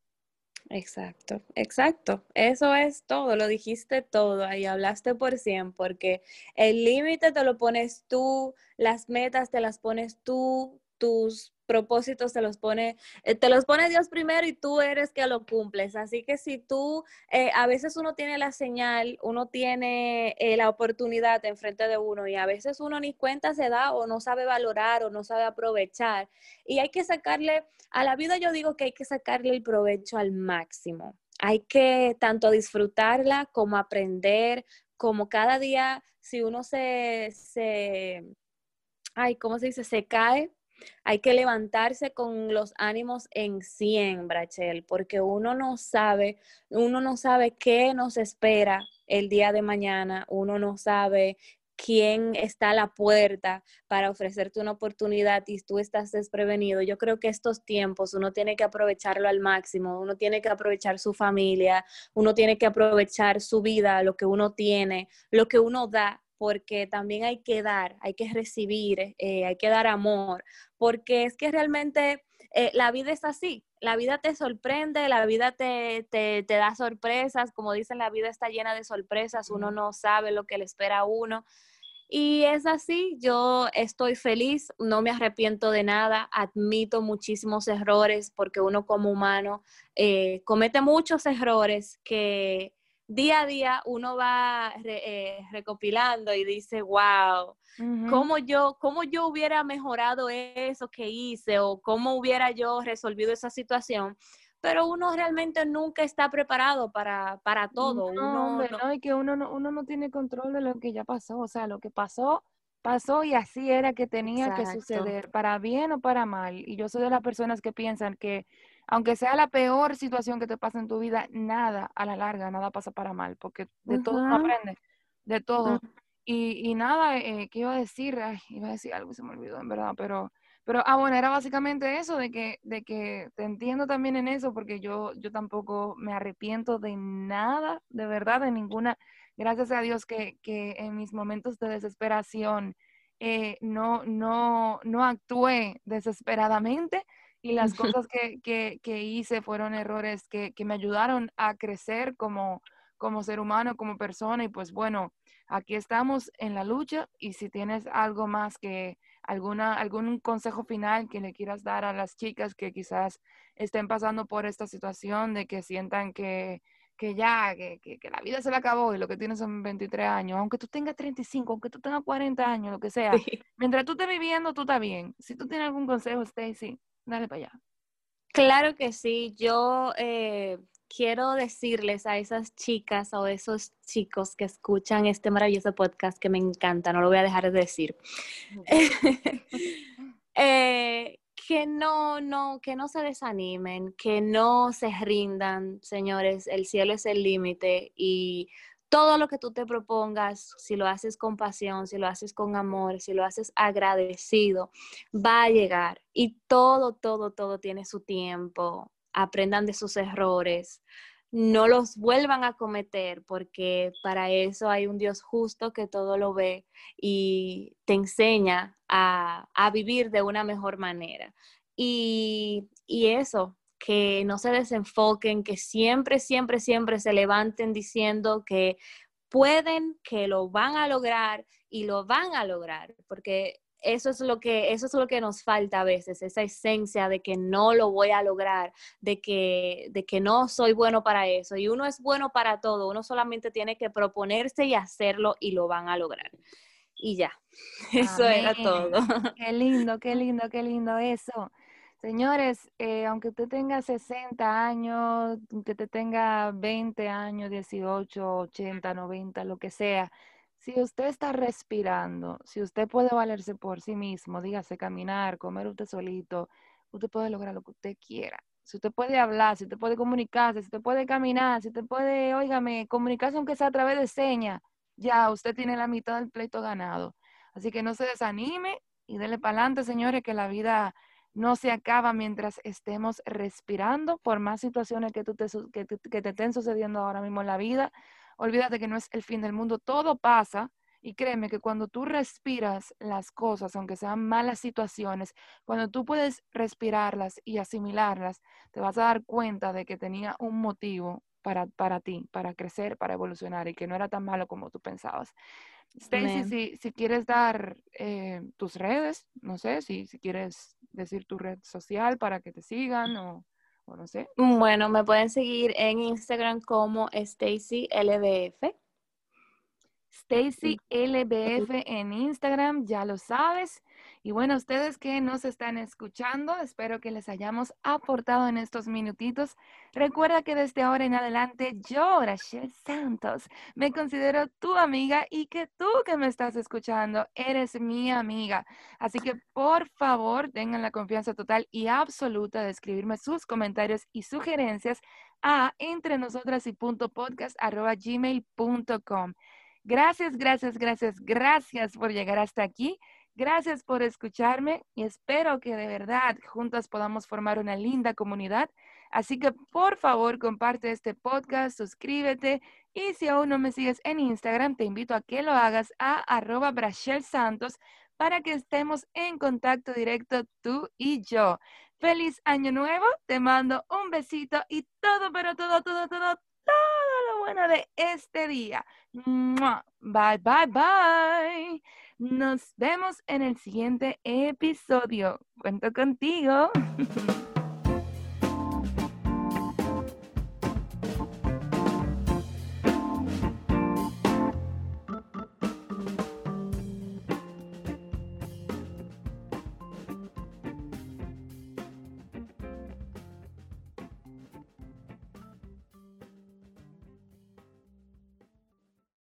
Exacto, 0.70 1.42
exacto. 1.54 2.24
Eso 2.34 2.74
es 2.74 3.04
todo, 3.04 3.36
lo 3.36 3.46
dijiste 3.48 4.00
todo, 4.02 4.44
ahí 4.44 4.64
hablaste 4.64 5.14
por 5.14 5.38
100, 5.38 5.72
porque 5.72 6.22
el 6.56 6.84
límite 6.84 7.32
te 7.32 7.44
lo 7.44 7.58
pones 7.58 8.04
tú, 8.08 8.54
las 8.78 9.08
metas 9.10 9.50
te 9.50 9.60
las 9.60 9.78
pones 9.78 10.18
tú, 10.24 10.80
tus 10.98 11.53
propósitos 11.64 12.32
te 12.32 12.40
los 12.40 12.56
pone, 12.58 12.96
eh, 13.22 13.34
te 13.34 13.48
los 13.48 13.64
pone 13.64 13.88
Dios 13.88 14.08
primero 14.08 14.46
y 14.46 14.52
tú 14.52 14.80
eres 14.80 15.10
que 15.12 15.26
lo 15.26 15.44
cumples. 15.44 15.96
Así 15.96 16.22
que 16.22 16.38
si 16.38 16.58
tú, 16.58 17.04
eh, 17.30 17.50
a 17.54 17.66
veces 17.66 17.96
uno 17.96 18.14
tiene 18.14 18.38
la 18.38 18.52
señal, 18.52 19.18
uno 19.22 19.46
tiene 19.46 20.34
eh, 20.38 20.56
la 20.56 20.68
oportunidad 20.68 21.44
enfrente 21.44 21.88
de 21.88 21.98
uno 21.98 22.26
y 22.26 22.36
a 22.36 22.46
veces 22.46 22.80
uno 22.80 23.00
ni 23.00 23.14
cuenta 23.14 23.54
se 23.54 23.68
da 23.68 23.92
o 23.92 24.06
no 24.06 24.20
sabe 24.20 24.44
valorar 24.44 25.04
o 25.04 25.10
no 25.10 25.24
sabe 25.24 25.44
aprovechar. 25.44 26.28
Y 26.64 26.78
hay 26.78 26.90
que 26.90 27.04
sacarle, 27.04 27.64
a 27.90 28.04
la 28.04 28.16
vida 28.16 28.38
yo 28.38 28.52
digo 28.52 28.76
que 28.76 28.84
hay 28.84 28.92
que 28.92 29.04
sacarle 29.04 29.50
el 29.50 29.62
provecho 29.62 30.18
al 30.18 30.32
máximo. 30.32 31.16
Hay 31.40 31.60
que 31.60 32.16
tanto 32.20 32.50
disfrutarla 32.50 33.46
como 33.52 33.76
aprender, 33.76 34.64
como 34.96 35.28
cada 35.28 35.58
día, 35.58 36.02
si 36.20 36.42
uno 36.42 36.62
se, 36.62 37.32
se 37.34 38.24
ay, 39.14 39.36
¿cómo 39.36 39.58
se 39.58 39.66
dice? 39.66 39.84
Se 39.84 40.06
cae, 40.06 40.50
hay 41.04 41.18
que 41.20 41.34
levantarse 41.34 42.12
con 42.12 42.52
los 42.52 42.74
ánimos 42.76 43.28
en 43.30 43.62
100, 43.62 44.28
Brachel, 44.28 44.84
porque 44.84 45.20
uno 45.20 45.54
no 45.54 45.76
sabe, 45.76 46.38
uno 46.70 47.00
no 47.00 47.16
sabe 47.16 47.56
qué 47.58 47.94
nos 47.94 48.16
espera 48.16 48.84
el 49.06 49.28
día 49.28 49.52
de 49.52 49.62
mañana, 49.62 50.24
uno 50.28 50.58
no 50.58 50.76
sabe 50.76 51.36
quién 51.76 52.34
está 52.34 52.70
a 52.70 52.74
la 52.74 52.94
puerta 52.94 53.62
para 53.88 54.10
ofrecerte 54.10 54.60
una 54.60 54.72
oportunidad 54.72 55.44
y 55.46 55.60
tú 55.60 55.78
estás 55.78 56.12
desprevenido. 56.12 56.82
Yo 56.82 56.98
creo 56.98 57.18
que 57.18 57.28
estos 57.28 57.64
tiempos 57.64 58.14
uno 58.14 58.32
tiene 58.32 58.56
que 58.56 58.64
aprovecharlo 58.64 59.28
al 59.28 59.40
máximo, 59.40 60.00
uno 60.00 60.16
tiene 60.16 60.40
que 60.40 60.48
aprovechar 60.48 60.98
su 60.98 61.14
familia, 61.14 61.84
uno 62.14 62.34
tiene 62.34 62.58
que 62.58 62.66
aprovechar 62.66 63.40
su 63.40 63.62
vida, 63.62 64.02
lo 64.02 64.16
que 64.16 64.26
uno 64.26 64.52
tiene, 64.52 65.08
lo 65.30 65.48
que 65.48 65.58
uno 65.58 65.86
da, 65.88 66.22
porque 66.38 66.86
también 66.86 67.24
hay 67.24 67.42
que 67.42 67.62
dar, 67.62 67.96
hay 68.00 68.14
que 68.14 68.32
recibir, 68.32 69.14
eh, 69.18 69.46
hay 69.46 69.56
que 69.56 69.68
dar 69.68 69.86
amor, 69.86 70.44
porque 70.76 71.24
es 71.24 71.36
que 71.36 71.50
realmente 71.50 72.24
eh, 72.54 72.70
la 72.74 72.90
vida 72.90 73.12
es 73.12 73.24
así, 73.24 73.64
la 73.80 73.96
vida 73.96 74.18
te 74.18 74.34
sorprende, 74.34 75.08
la 75.08 75.26
vida 75.26 75.52
te, 75.52 76.06
te, 76.10 76.42
te, 76.42 76.54
da 76.54 76.74
sorpresas, 76.74 77.52
como 77.52 77.72
dicen, 77.72 77.98
la 77.98 78.10
vida 78.10 78.28
está 78.28 78.48
llena 78.48 78.74
de 78.74 78.84
sorpresas, 78.84 79.50
uno 79.50 79.70
no 79.70 79.92
sabe 79.92 80.32
lo 80.32 80.44
que 80.44 80.58
le 80.58 80.64
espera 80.64 81.00
a 81.00 81.04
uno. 81.04 81.44
Y 82.08 82.44
es 82.44 82.66
así, 82.66 83.16
yo 83.18 83.68
estoy 83.72 84.14
feliz, 84.14 84.72
no 84.78 85.02
me 85.02 85.10
arrepiento 85.10 85.70
de 85.70 85.82
nada, 85.82 86.28
admito 86.32 87.02
muchísimos 87.02 87.66
errores 87.66 88.30
porque 88.30 88.60
uno 88.60 88.86
como 88.86 89.10
humano 89.10 89.64
eh, 89.96 90.42
comete 90.44 90.80
muchos 90.80 91.26
errores 91.26 91.98
que 92.04 92.72
día 93.06 93.40
a 93.40 93.46
día 93.46 93.82
uno 93.84 94.16
va 94.16 94.72
eh, 94.84 95.40
recopilando 95.52 96.34
y 96.34 96.44
dice, 96.44 96.82
wow, 96.82 97.56
¿cómo, 98.10 98.38
yo, 98.38 98.76
¿cómo 98.80 99.02
yo 99.04 99.26
hubiera 99.26 99.64
mejorado 99.64 100.28
eso 100.28 100.88
que 100.88 101.08
hice 101.08 101.58
o 101.58 101.80
cómo 101.80 102.14
hubiera 102.14 102.50
yo 102.50 102.80
resolvido 102.80 103.32
esa 103.32 103.50
situación? 103.50 104.16
Pero 104.60 104.86
uno 104.86 105.14
realmente 105.14 105.66
nunca 105.66 106.02
está 106.02 106.30
preparado 106.30 106.90
para, 106.90 107.38
para 107.44 107.68
todo. 107.68 108.12
No, 108.14 108.56
uno, 108.56 108.66
no, 108.82 108.94
y 108.94 108.98
que 108.98 109.12
uno 109.12 109.36
no, 109.36 109.52
uno 109.52 109.70
no 109.70 109.84
tiene 109.84 110.10
control 110.10 110.54
de 110.54 110.62
lo 110.62 110.80
que 110.80 110.94
ya 110.94 111.04
pasó. 111.04 111.38
O 111.38 111.48
sea, 111.48 111.66
lo 111.66 111.80
que 111.80 111.90
pasó, 111.90 112.42
pasó 112.80 113.24
y 113.24 113.34
así 113.34 113.70
era 113.70 113.92
que 113.92 114.06
tenía 114.06 114.54
que 114.54 114.64
suceder, 114.64 115.30
para 115.30 115.58
bien 115.58 115.92
o 115.92 116.00
para 116.00 116.24
mal. 116.24 116.58
Y 116.66 116.76
yo 116.76 116.88
soy 116.88 117.02
de 117.02 117.10
las 117.10 117.20
personas 117.20 117.60
que 117.60 117.74
piensan 117.74 118.16
que 118.16 118.46
aunque 118.86 119.16
sea 119.16 119.34
la 119.36 119.48
peor 119.48 119.96
situación 119.96 120.40
que 120.40 120.46
te 120.46 120.56
pasa 120.56 120.78
en 120.78 120.88
tu 120.88 120.98
vida, 120.98 121.26
nada 121.30 121.90
a 121.94 122.06
la 122.06 122.16
larga, 122.16 122.50
nada 122.50 122.70
pasa 122.70 122.90
para 122.90 123.12
mal, 123.12 123.36
porque 123.36 123.68
de 123.84 123.98
todo 124.00 124.22
uno 124.22 124.36
aprende, 124.36 124.76
de 125.24 125.40
todo. 125.40 125.80
y, 126.24 126.68
y, 126.68 126.74
nada, 126.74 127.18
eh, 127.18 127.48
¿qué 127.50 127.60
iba 127.60 127.74
a 127.74 127.78
decir? 127.78 128.18
iba 128.48 128.68
a 128.68 128.72
decir 128.72 128.94
algo 128.94 129.12
y 129.12 129.14
se 129.14 129.22
me 129.22 129.30
olvidó, 129.30 129.60
en 129.60 129.68
verdad, 129.68 129.92
pero, 129.96 130.32
pero, 130.64 130.82
ah, 130.86 130.96
bueno, 130.96 131.16
era 131.16 131.30
básicamente 131.30 131.98
eso, 131.98 132.16
de 132.16 132.30
que, 132.30 132.58
de 132.62 132.82
que 132.82 133.30
te 133.34 133.44
entiendo 133.44 133.86
también 133.86 134.16
en 134.16 134.28
eso, 134.28 134.52
porque 134.52 134.80
yo, 134.80 135.12
yo 135.14 135.30
tampoco 135.30 135.94
me 135.98 136.12
arrepiento 136.12 136.78
de 136.78 136.96
nada, 136.96 137.82
de 137.88 138.06
verdad, 138.06 138.40
de 138.40 138.50
ninguna, 138.50 138.98
gracias 139.36 139.70
a 139.70 139.80
Dios 139.80 140.06
que, 140.06 140.38
que 140.42 140.76
en 140.78 140.96
mis 140.96 141.12
momentos 141.12 141.58
de 141.58 141.68
desesperación 141.68 142.76
eh, 143.20 143.56
no, 143.60 144.04
no, 144.04 144.80
no 144.84 145.04
actué 145.04 145.80
desesperadamente, 145.84 147.04
y 147.44 147.52
las 147.52 147.74
cosas 147.74 148.06
que, 148.08 148.40
que, 148.40 148.80
que 148.82 149.02
hice 149.02 149.42
fueron 149.42 149.74
errores 149.74 150.26
que, 150.28 150.54
que, 150.54 150.64
me 150.64 150.72
ayudaron 150.72 151.30
a 151.36 151.56
crecer 151.56 152.16
como, 152.16 152.62
como 152.96 153.22
ser 153.22 153.38
humano, 153.38 153.76
como 153.76 153.98
persona 153.98 154.44
y 154.44 154.48
pues 154.48 154.72
bueno, 154.72 155.12
aquí 155.46 155.74
estamos 155.74 156.32
en 156.38 156.54
la 156.54 156.64
lucha 156.64 157.06
y 157.18 157.34
si 157.34 157.50
tienes 157.50 157.86
algo 157.92 158.26
más 158.26 158.56
que 158.56 158.96
alguna, 159.22 159.74
algún 159.74 160.20
consejo 160.20 160.64
final 160.64 161.06
que 161.10 161.20
le 161.20 161.34
quieras 161.34 161.62
dar 161.62 161.84
a 161.84 161.92
las 161.92 162.16
chicas 162.16 162.54
que 162.54 162.72
quizás 162.72 163.20
estén 163.56 163.88
pasando 163.88 164.24
por 164.24 164.46
esta 164.46 164.66
situación 164.66 165.34
de 165.34 165.46
que 165.46 165.60
sientan 165.60 166.14
que, 166.14 166.62
que 166.96 167.14
ya, 167.14 167.54
que, 167.54 167.78
que, 167.78 168.10
la 168.10 168.22
vida 168.22 168.40
se 168.40 168.48
le 168.48 168.56
acabó 168.56 168.94
y 168.94 168.98
lo 168.98 169.06
que 169.06 169.18
tienes 169.18 169.38
son 169.38 169.62
23 169.62 170.06
años, 170.06 170.38
aunque 170.38 170.56
tú 170.56 170.66
tengas 170.66 170.96
35, 170.96 171.52
aunque 171.52 171.68
tú 171.68 171.78
tengas 171.78 172.02
40 172.02 172.42
años, 172.50 172.72
lo 172.72 172.80
que 172.80 172.90
sea, 172.90 173.12
mientras 173.58 173.84
tú 173.84 173.92
estés 173.92 174.08
viviendo, 174.08 174.54
tú 174.54 174.62
estás 174.62 174.80
bien. 174.80 175.14
Si 175.18 175.36
tú 175.36 175.46
tienes 175.46 175.66
algún 175.66 175.86
consejo, 175.86 176.22
Stacy, 176.22 176.80
Dale 177.06 177.28
para 177.28 177.46
allá. 177.46 177.60
Claro 178.32 178.74
que 178.74 178.92
sí. 178.92 179.34
Yo 179.36 179.92
eh, 179.96 180.58
quiero 180.88 181.32
decirles 181.32 182.06
a 182.06 182.18
esas 182.18 182.54
chicas 182.54 183.14
o 183.14 183.26
esos 183.26 183.72
chicos 183.86 184.34
que 184.36 184.44
escuchan 184.44 185.06
este 185.06 185.30
maravilloso 185.30 185.74
podcast 185.74 186.18
que 186.18 186.28
me 186.28 186.38
encanta, 186.38 186.92
no 186.92 187.00
lo 187.00 187.08
voy 187.08 187.18
a 187.18 187.22
dejar 187.22 187.50
de 187.50 187.60
decir. 187.60 187.96
Eh, 190.36 191.20
que 191.46 191.64
no, 191.64 192.20
no, 192.20 192.58
que 192.60 192.74
no 192.74 192.88
se 192.88 193.02
desanimen, 193.02 193.94
que 193.96 194.20
no 194.20 194.72
se 194.72 194.90
rindan, 194.90 195.78
señores. 195.80 196.48
El 196.48 196.66
cielo 196.66 196.92
es 196.92 197.06
el 197.06 197.22
límite 197.22 197.92
y 197.94 198.48
todo 198.94 199.18
lo 199.18 199.26
que 199.26 199.38
tú 199.38 199.52
te 199.52 199.66
propongas, 199.66 200.54
si 200.56 200.76
lo 200.76 200.86
haces 200.86 201.16
con 201.16 201.36
pasión, 201.36 201.88
si 201.88 201.98
lo 201.98 202.06
haces 202.06 202.32
con 202.32 202.54
amor, 202.54 203.00
si 203.00 203.12
lo 203.12 203.24
haces 203.24 203.50
agradecido, 203.56 204.70
va 205.12 205.42
a 205.42 205.48
llegar. 205.48 206.00
Y 206.12 206.38
todo, 206.46 206.94
todo, 206.94 207.32
todo 207.32 207.58
tiene 207.58 207.84
su 207.84 208.02
tiempo. 208.02 208.92
Aprendan 209.12 209.66
de 209.66 209.74
sus 209.74 209.96
errores. 209.96 210.80
No 211.32 211.66
los 211.66 211.96
vuelvan 211.96 212.44
a 212.44 212.52
cometer 212.52 213.24
porque 213.24 213.90
para 214.04 214.30
eso 214.30 214.70
hay 214.70 214.86
un 214.86 214.96
Dios 214.96 215.22
justo 215.22 215.72
que 215.72 215.88
todo 215.88 216.16
lo 216.16 216.32
ve 216.32 216.64
y 216.96 217.76
te 217.86 217.94
enseña 217.94 218.78
a, 218.88 219.48
vivir 219.72 220.12
de 220.12 220.22
una 220.22 220.44
mejor 220.44 220.78
manera. 220.78 221.34
Y, 221.74 222.68
y 222.86 223.08
eso, 223.08 223.56
que 223.84 224.24
no 224.24 224.38
se 224.38 224.50
desenfoquen, 224.50 225.44
que 225.44 225.58
siempre, 225.58 226.18
siempre, 226.18 226.58
siempre 226.58 226.98
se 226.98 227.12
levanten 227.12 227.74
diciendo 227.74 228.42
que 228.46 228.78
pueden, 229.28 229.98
que 230.02 230.26
lo 230.26 230.48
van 230.48 230.76
a 230.76 230.88
lograr 230.88 231.44
y 231.68 231.84
lo 231.84 232.06
van 232.06 232.34
a 232.34 232.46
lograr, 232.46 232.94
porque 233.08 233.60
eso 233.82 234.08
es 234.08 234.20
lo 234.20 234.40
que 234.40 234.72
eso 234.72 234.86
es 234.86 234.94
lo 234.94 235.06
que 235.06 235.20
nos 235.20 235.42
falta 235.42 235.82
a 235.82 235.84
veces, 235.84 236.22
esa 236.22 236.40
esencia 236.40 237.10
de 237.10 237.20
que 237.20 237.36
no 237.36 237.74
lo 237.74 237.90
voy 237.90 238.10
a 238.10 238.22
lograr, 238.22 238.72
de 239.02 239.20
que 239.20 239.88
de 239.90 240.06
que 240.06 240.18
no 240.18 240.48
soy 240.48 240.72
bueno 240.72 241.02
para 241.02 241.28
eso 241.28 241.56
y 241.56 241.68
uno 241.68 241.84
es 241.84 242.00
bueno 242.00 242.30
para 242.30 242.62
todo, 242.62 242.88
uno 242.88 243.02
solamente 243.02 243.50
tiene 243.50 243.76
que 243.76 243.90
proponerse 243.90 244.64
y 244.64 244.74
hacerlo 244.74 245.36
y 245.40 245.52
lo 245.52 245.68
van 245.68 245.90
a 245.90 245.98
lograr. 245.98 246.30
Y 246.96 247.16
ya. 247.16 247.32
Eso 247.92 248.24
era 248.24 248.54
todo. 248.54 248.92
Qué 249.36 249.52
lindo, 249.52 249.98
qué 249.98 250.14
lindo, 250.14 250.48
qué 250.48 250.62
lindo 250.62 250.96
eso. 250.96 251.52
Señores, 252.04 252.70
eh, 252.78 253.06
aunque 253.06 253.28
usted 253.28 253.48
tenga 253.48 253.80
60 253.80 254.66
años, 254.66 255.38
que 255.64 255.70
usted 255.72 255.88
tenga 255.88 256.50
20 256.52 257.08
años, 257.08 257.48
18, 257.48 258.40
80, 258.40 258.92
90, 258.92 259.42
lo 259.44 259.56
que 259.56 259.70
sea, 259.70 260.12
si 260.58 260.78
usted 260.82 261.06
está 261.06 261.32
respirando, 261.32 262.38
si 262.44 262.60
usted 262.60 262.88
puede 262.88 263.08
valerse 263.08 263.54
por 263.54 263.80
sí 263.80 263.96
mismo, 263.96 264.42
dígase 264.42 264.76
caminar, 264.76 265.38
comer 265.38 265.66
usted 265.66 265.86
solito, 265.86 266.50
usted 266.90 267.08
puede 267.08 267.30
lograr 267.30 267.54
lo 267.54 267.62
que 267.62 267.70
usted 267.70 267.96
quiera. 268.06 268.38
Si 268.64 268.76
usted 268.76 268.92
puede 268.92 269.18
hablar, 269.18 269.56
si 269.56 269.64
usted 269.64 269.78
puede 269.78 269.96
comunicarse, 269.96 270.60
si 270.60 270.66
usted 270.66 270.82
puede 270.82 271.06
caminar, 271.06 271.62
si 271.62 271.68
usted 271.68 271.86
puede, 271.86 272.34
óigame, 272.34 272.86
comunicarse 272.86 273.38
aunque 273.38 273.56
sea 273.56 273.68
a 273.68 273.70
través 273.70 273.98
de 273.98 274.08
señas, 274.08 274.60
ya 274.96 275.30
usted 275.30 275.54
tiene 275.54 275.74
la 275.74 275.86
mitad 275.86 276.18
del 276.20 276.30
pleito 276.30 276.60
ganado. 276.60 277.14
Así 277.54 277.70
que 277.70 277.82
no 277.82 277.94
se 277.94 278.04
desanime 278.04 278.78
y 279.06 279.16
dele 279.16 279.38
para 279.38 279.60
adelante, 279.60 279.84
señores, 279.84 280.22
que 280.22 280.34
la 280.34 280.48
vida 280.48 280.94
no 281.34 281.56
se 281.56 281.72
acaba 281.72 282.12
mientras 282.12 282.60
estemos 282.62 283.20
respirando, 283.26 284.18
por 284.18 284.38
más 284.38 284.60
situaciones 284.60 285.12
que, 285.12 285.24
tú 285.24 285.34
te, 285.34 285.46
que, 285.72 285.86
que 285.86 286.22
te 286.22 286.28
estén 286.28 286.52
sucediendo 286.52 287.00
ahora 287.00 287.20
mismo 287.20 287.40
en 287.40 287.48
la 287.48 287.56
vida. 287.56 287.92
Olvídate 288.36 288.78
que 288.78 288.88
no 288.88 288.96
es 288.96 289.08
el 289.10 289.22
fin 289.22 289.40
del 289.40 289.52
mundo, 289.52 289.78
todo 289.78 290.16
pasa. 290.16 290.70
Y 291.00 291.14
créeme 291.14 291.50
que 291.50 291.58
cuando 291.58 291.86
tú 291.86 292.06
respiras 292.06 292.94
las 292.98 293.30
cosas, 293.30 293.76
aunque 293.76 293.94
sean 293.94 294.26
malas 294.26 294.58
situaciones, 294.58 295.34
cuando 295.66 295.90
tú 295.90 296.06
puedes 296.06 296.42
respirarlas 296.50 297.42
y 297.44 297.58
asimilarlas, 297.58 298.40
te 298.70 298.80
vas 298.80 298.96
a 298.96 299.02
dar 299.02 299.24
cuenta 299.24 299.74
de 299.74 299.84
que 299.84 299.98
tenía 299.98 300.34
un 300.38 300.62
motivo 300.62 301.22
para, 301.42 301.66
para 301.66 302.00
ti, 302.00 302.26
para 302.30 302.54
crecer, 302.54 302.96
para 302.96 303.12
evolucionar 303.14 303.68
y 303.68 303.74
que 303.74 303.86
no 303.86 303.94
era 303.94 304.08
tan 304.08 304.24
malo 304.24 304.46
como 304.46 304.70
tú 304.70 304.80
pensabas. 304.80 305.34
Stacy, 305.94 306.44
si, 306.44 306.76
si, 306.78 306.90
quieres 306.90 307.26
dar 307.26 307.76
eh, 307.98 308.40
tus 308.56 308.76
redes, 308.76 309.28
no 309.42 309.58
sé, 309.58 309.82
si, 309.82 310.06
si 310.06 310.18
quieres 310.18 310.76
decir 310.94 311.26
tu 311.26 311.38
red 311.38 311.58
social 311.62 312.18
para 312.18 312.40
que 312.40 312.52
te 312.52 312.62
sigan 312.62 313.16
o, 313.16 313.44
no 313.86 314.06
sé. 314.06 314.28
Bueno, 314.36 314.88
me 314.88 315.04
pueden 315.04 315.28
seguir 315.28 315.74
en 315.76 316.00
Instagram 316.00 316.60
como 316.60 317.08
Stacy 317.12 317.88
LBF. 317.90 318.74
Stacy 320.14 320.78
LBF 320.90 321.82
en 321.86 322.12
Instagram, 322.12 322.86
ya 322.86 323.04
lo 323.04 323.18
sabes. 323.18 323.82
Y 324.22 324.30
bueno, 324.30 324.56
ustedes 324.56 324.96
que 324.96 325.20
nos 325.20 325.44
están 325.44 325.76
escuchando, 325.76 326.56
espero 326.56 327.00
que 327.00 327.10
les 327.10 327.28
hayamos 327.28 327.74
aportado 327.82 328.48
en 328.48 328.56
estos 328.56 328.86
minutitos. 328.86 329.56
Recuerda 329.92 330.42
que 330.42 330.54
desde 330.54 330.82
ahora 330.82 331.04
en 331.04 331.14
adelante 331.14 331.74
yo, 331.88 332.20
Rachel 332.20 332.72
Santos, 332.72 333.48
me 333.74 333.92
considero 333.92 334.46
tu 334.60 334.76
amiga 334.76 335.26
y 335.30 335.46
que 335.46 335.66
tú 335.76 335.88
que 336.06 336.16
me 336.16 336.28
estás 336.28 336.56
escuchando 336.56 337.26
eres 337.34 337.80
mi 337.80 338.10
amiga. 338.10 338.64
Así 338.98 339.18
que 339.18 339.34
por 339.52 339.88
favor 339.90 340.50
tengan 340.50 340.82
la 340.82 340.90
confianza 340.90 341.34
total 341.34 341.66
y 341.70 341.88
absoluta 341.88 342.62
de 342.62 342.70
escribirme 342.70 343.18
sus 343.18 343.46
comentarios 343.46 344.06
y 344.12 344.22
sugerencias 344.22 345.00
a 345.42 345.74
entre 345.78 346.18
nosotras 346.18 346.66
y 346.66 346.72
punto 346.72 347.08
podcast 347.10 347.56
gmail.com. 347.60 349.34
Gracias, 349.86 350.38
gracias, 350.38 350.78
gracias, 350.78 351.20
gracias 351.20 351.92
por 351.92 352.10
llegar 352.10 352.38
hasta 352.38 352.62
aquí. 352.62 352.98
Gracias 353.36 353.82
por 353.82 354.02
escucharme 354.02 354.82
y 354.94 355.02
espero 355.02 355.60
que 355.60 355.76
de 355.76 355.88
verdad 355.88 356.38
juntas 356.46 356.88
podamos 356.88 357.26
formar 357.26 357.58
una 357.58 357.76
linda 357.76 358.14
comunidad. 358.14 358.70
Así 359.10 359.38
que 359.38 359.52
por 359.52 359.96
favor 359.96 360.38
comparte 360.38 360.90
este 360.90 361.14
podcast, 361.14 361.76
suscríbete 361.76 362.62
y 362.94 363.12
si 363.14 363.28
aún 363.28 363.50
no 363.50 363.58
me 363.58 363.72
sigues 363.72 364.00
en 364.04 364.20
Instagram, 364.20 364.76
te 364.76 364.84
invito 364.84 365.14
a 365.14 365.20
que 365.20 365.42
lo 365.42 365.52
hagas 365.52 365.92
a 365.98 366.14
arroba 366.34 366.72
Santos 366.92 367.78
para 368.16 368.40
que 368.40 368.52
estemos 368.52 369.06
en 369.12 369.38
contacto 369.38 369.92
directo 369.92 370.44
tú 370.62 370.88
y 370.96 371.22
yo. 371.22 371.58
Feliz 371.98 372.40
año 372.44 372.72
nuevo, 372.72 373.04
te 373.26 373.38
mando 373.38 373.84
un 373.90 374.10
besito 374.10 374.62
y 374.68 374.86
todo, 375.00 375.30
pero 375.32 375.54
todo, 375.56 375.82
todo, 375.82 376.08
todo, 376.08 376.40
bueno 377.44 377.68
de 377.68 377.86
este 377.96 378.48
día. 378.48 378.84
Bye, 379.12 380.38
bye, 380.38 380.66
bye. 380.68 381.82
Nos 382.18 382.72
vemos 382.76 383.22
en 383.26 383.42
el 383.42 383.56
siguiente 383.58 384.18
episodio. 384.24 385.40
Cuento 385.58 385.92
contigo. 385.92 386.70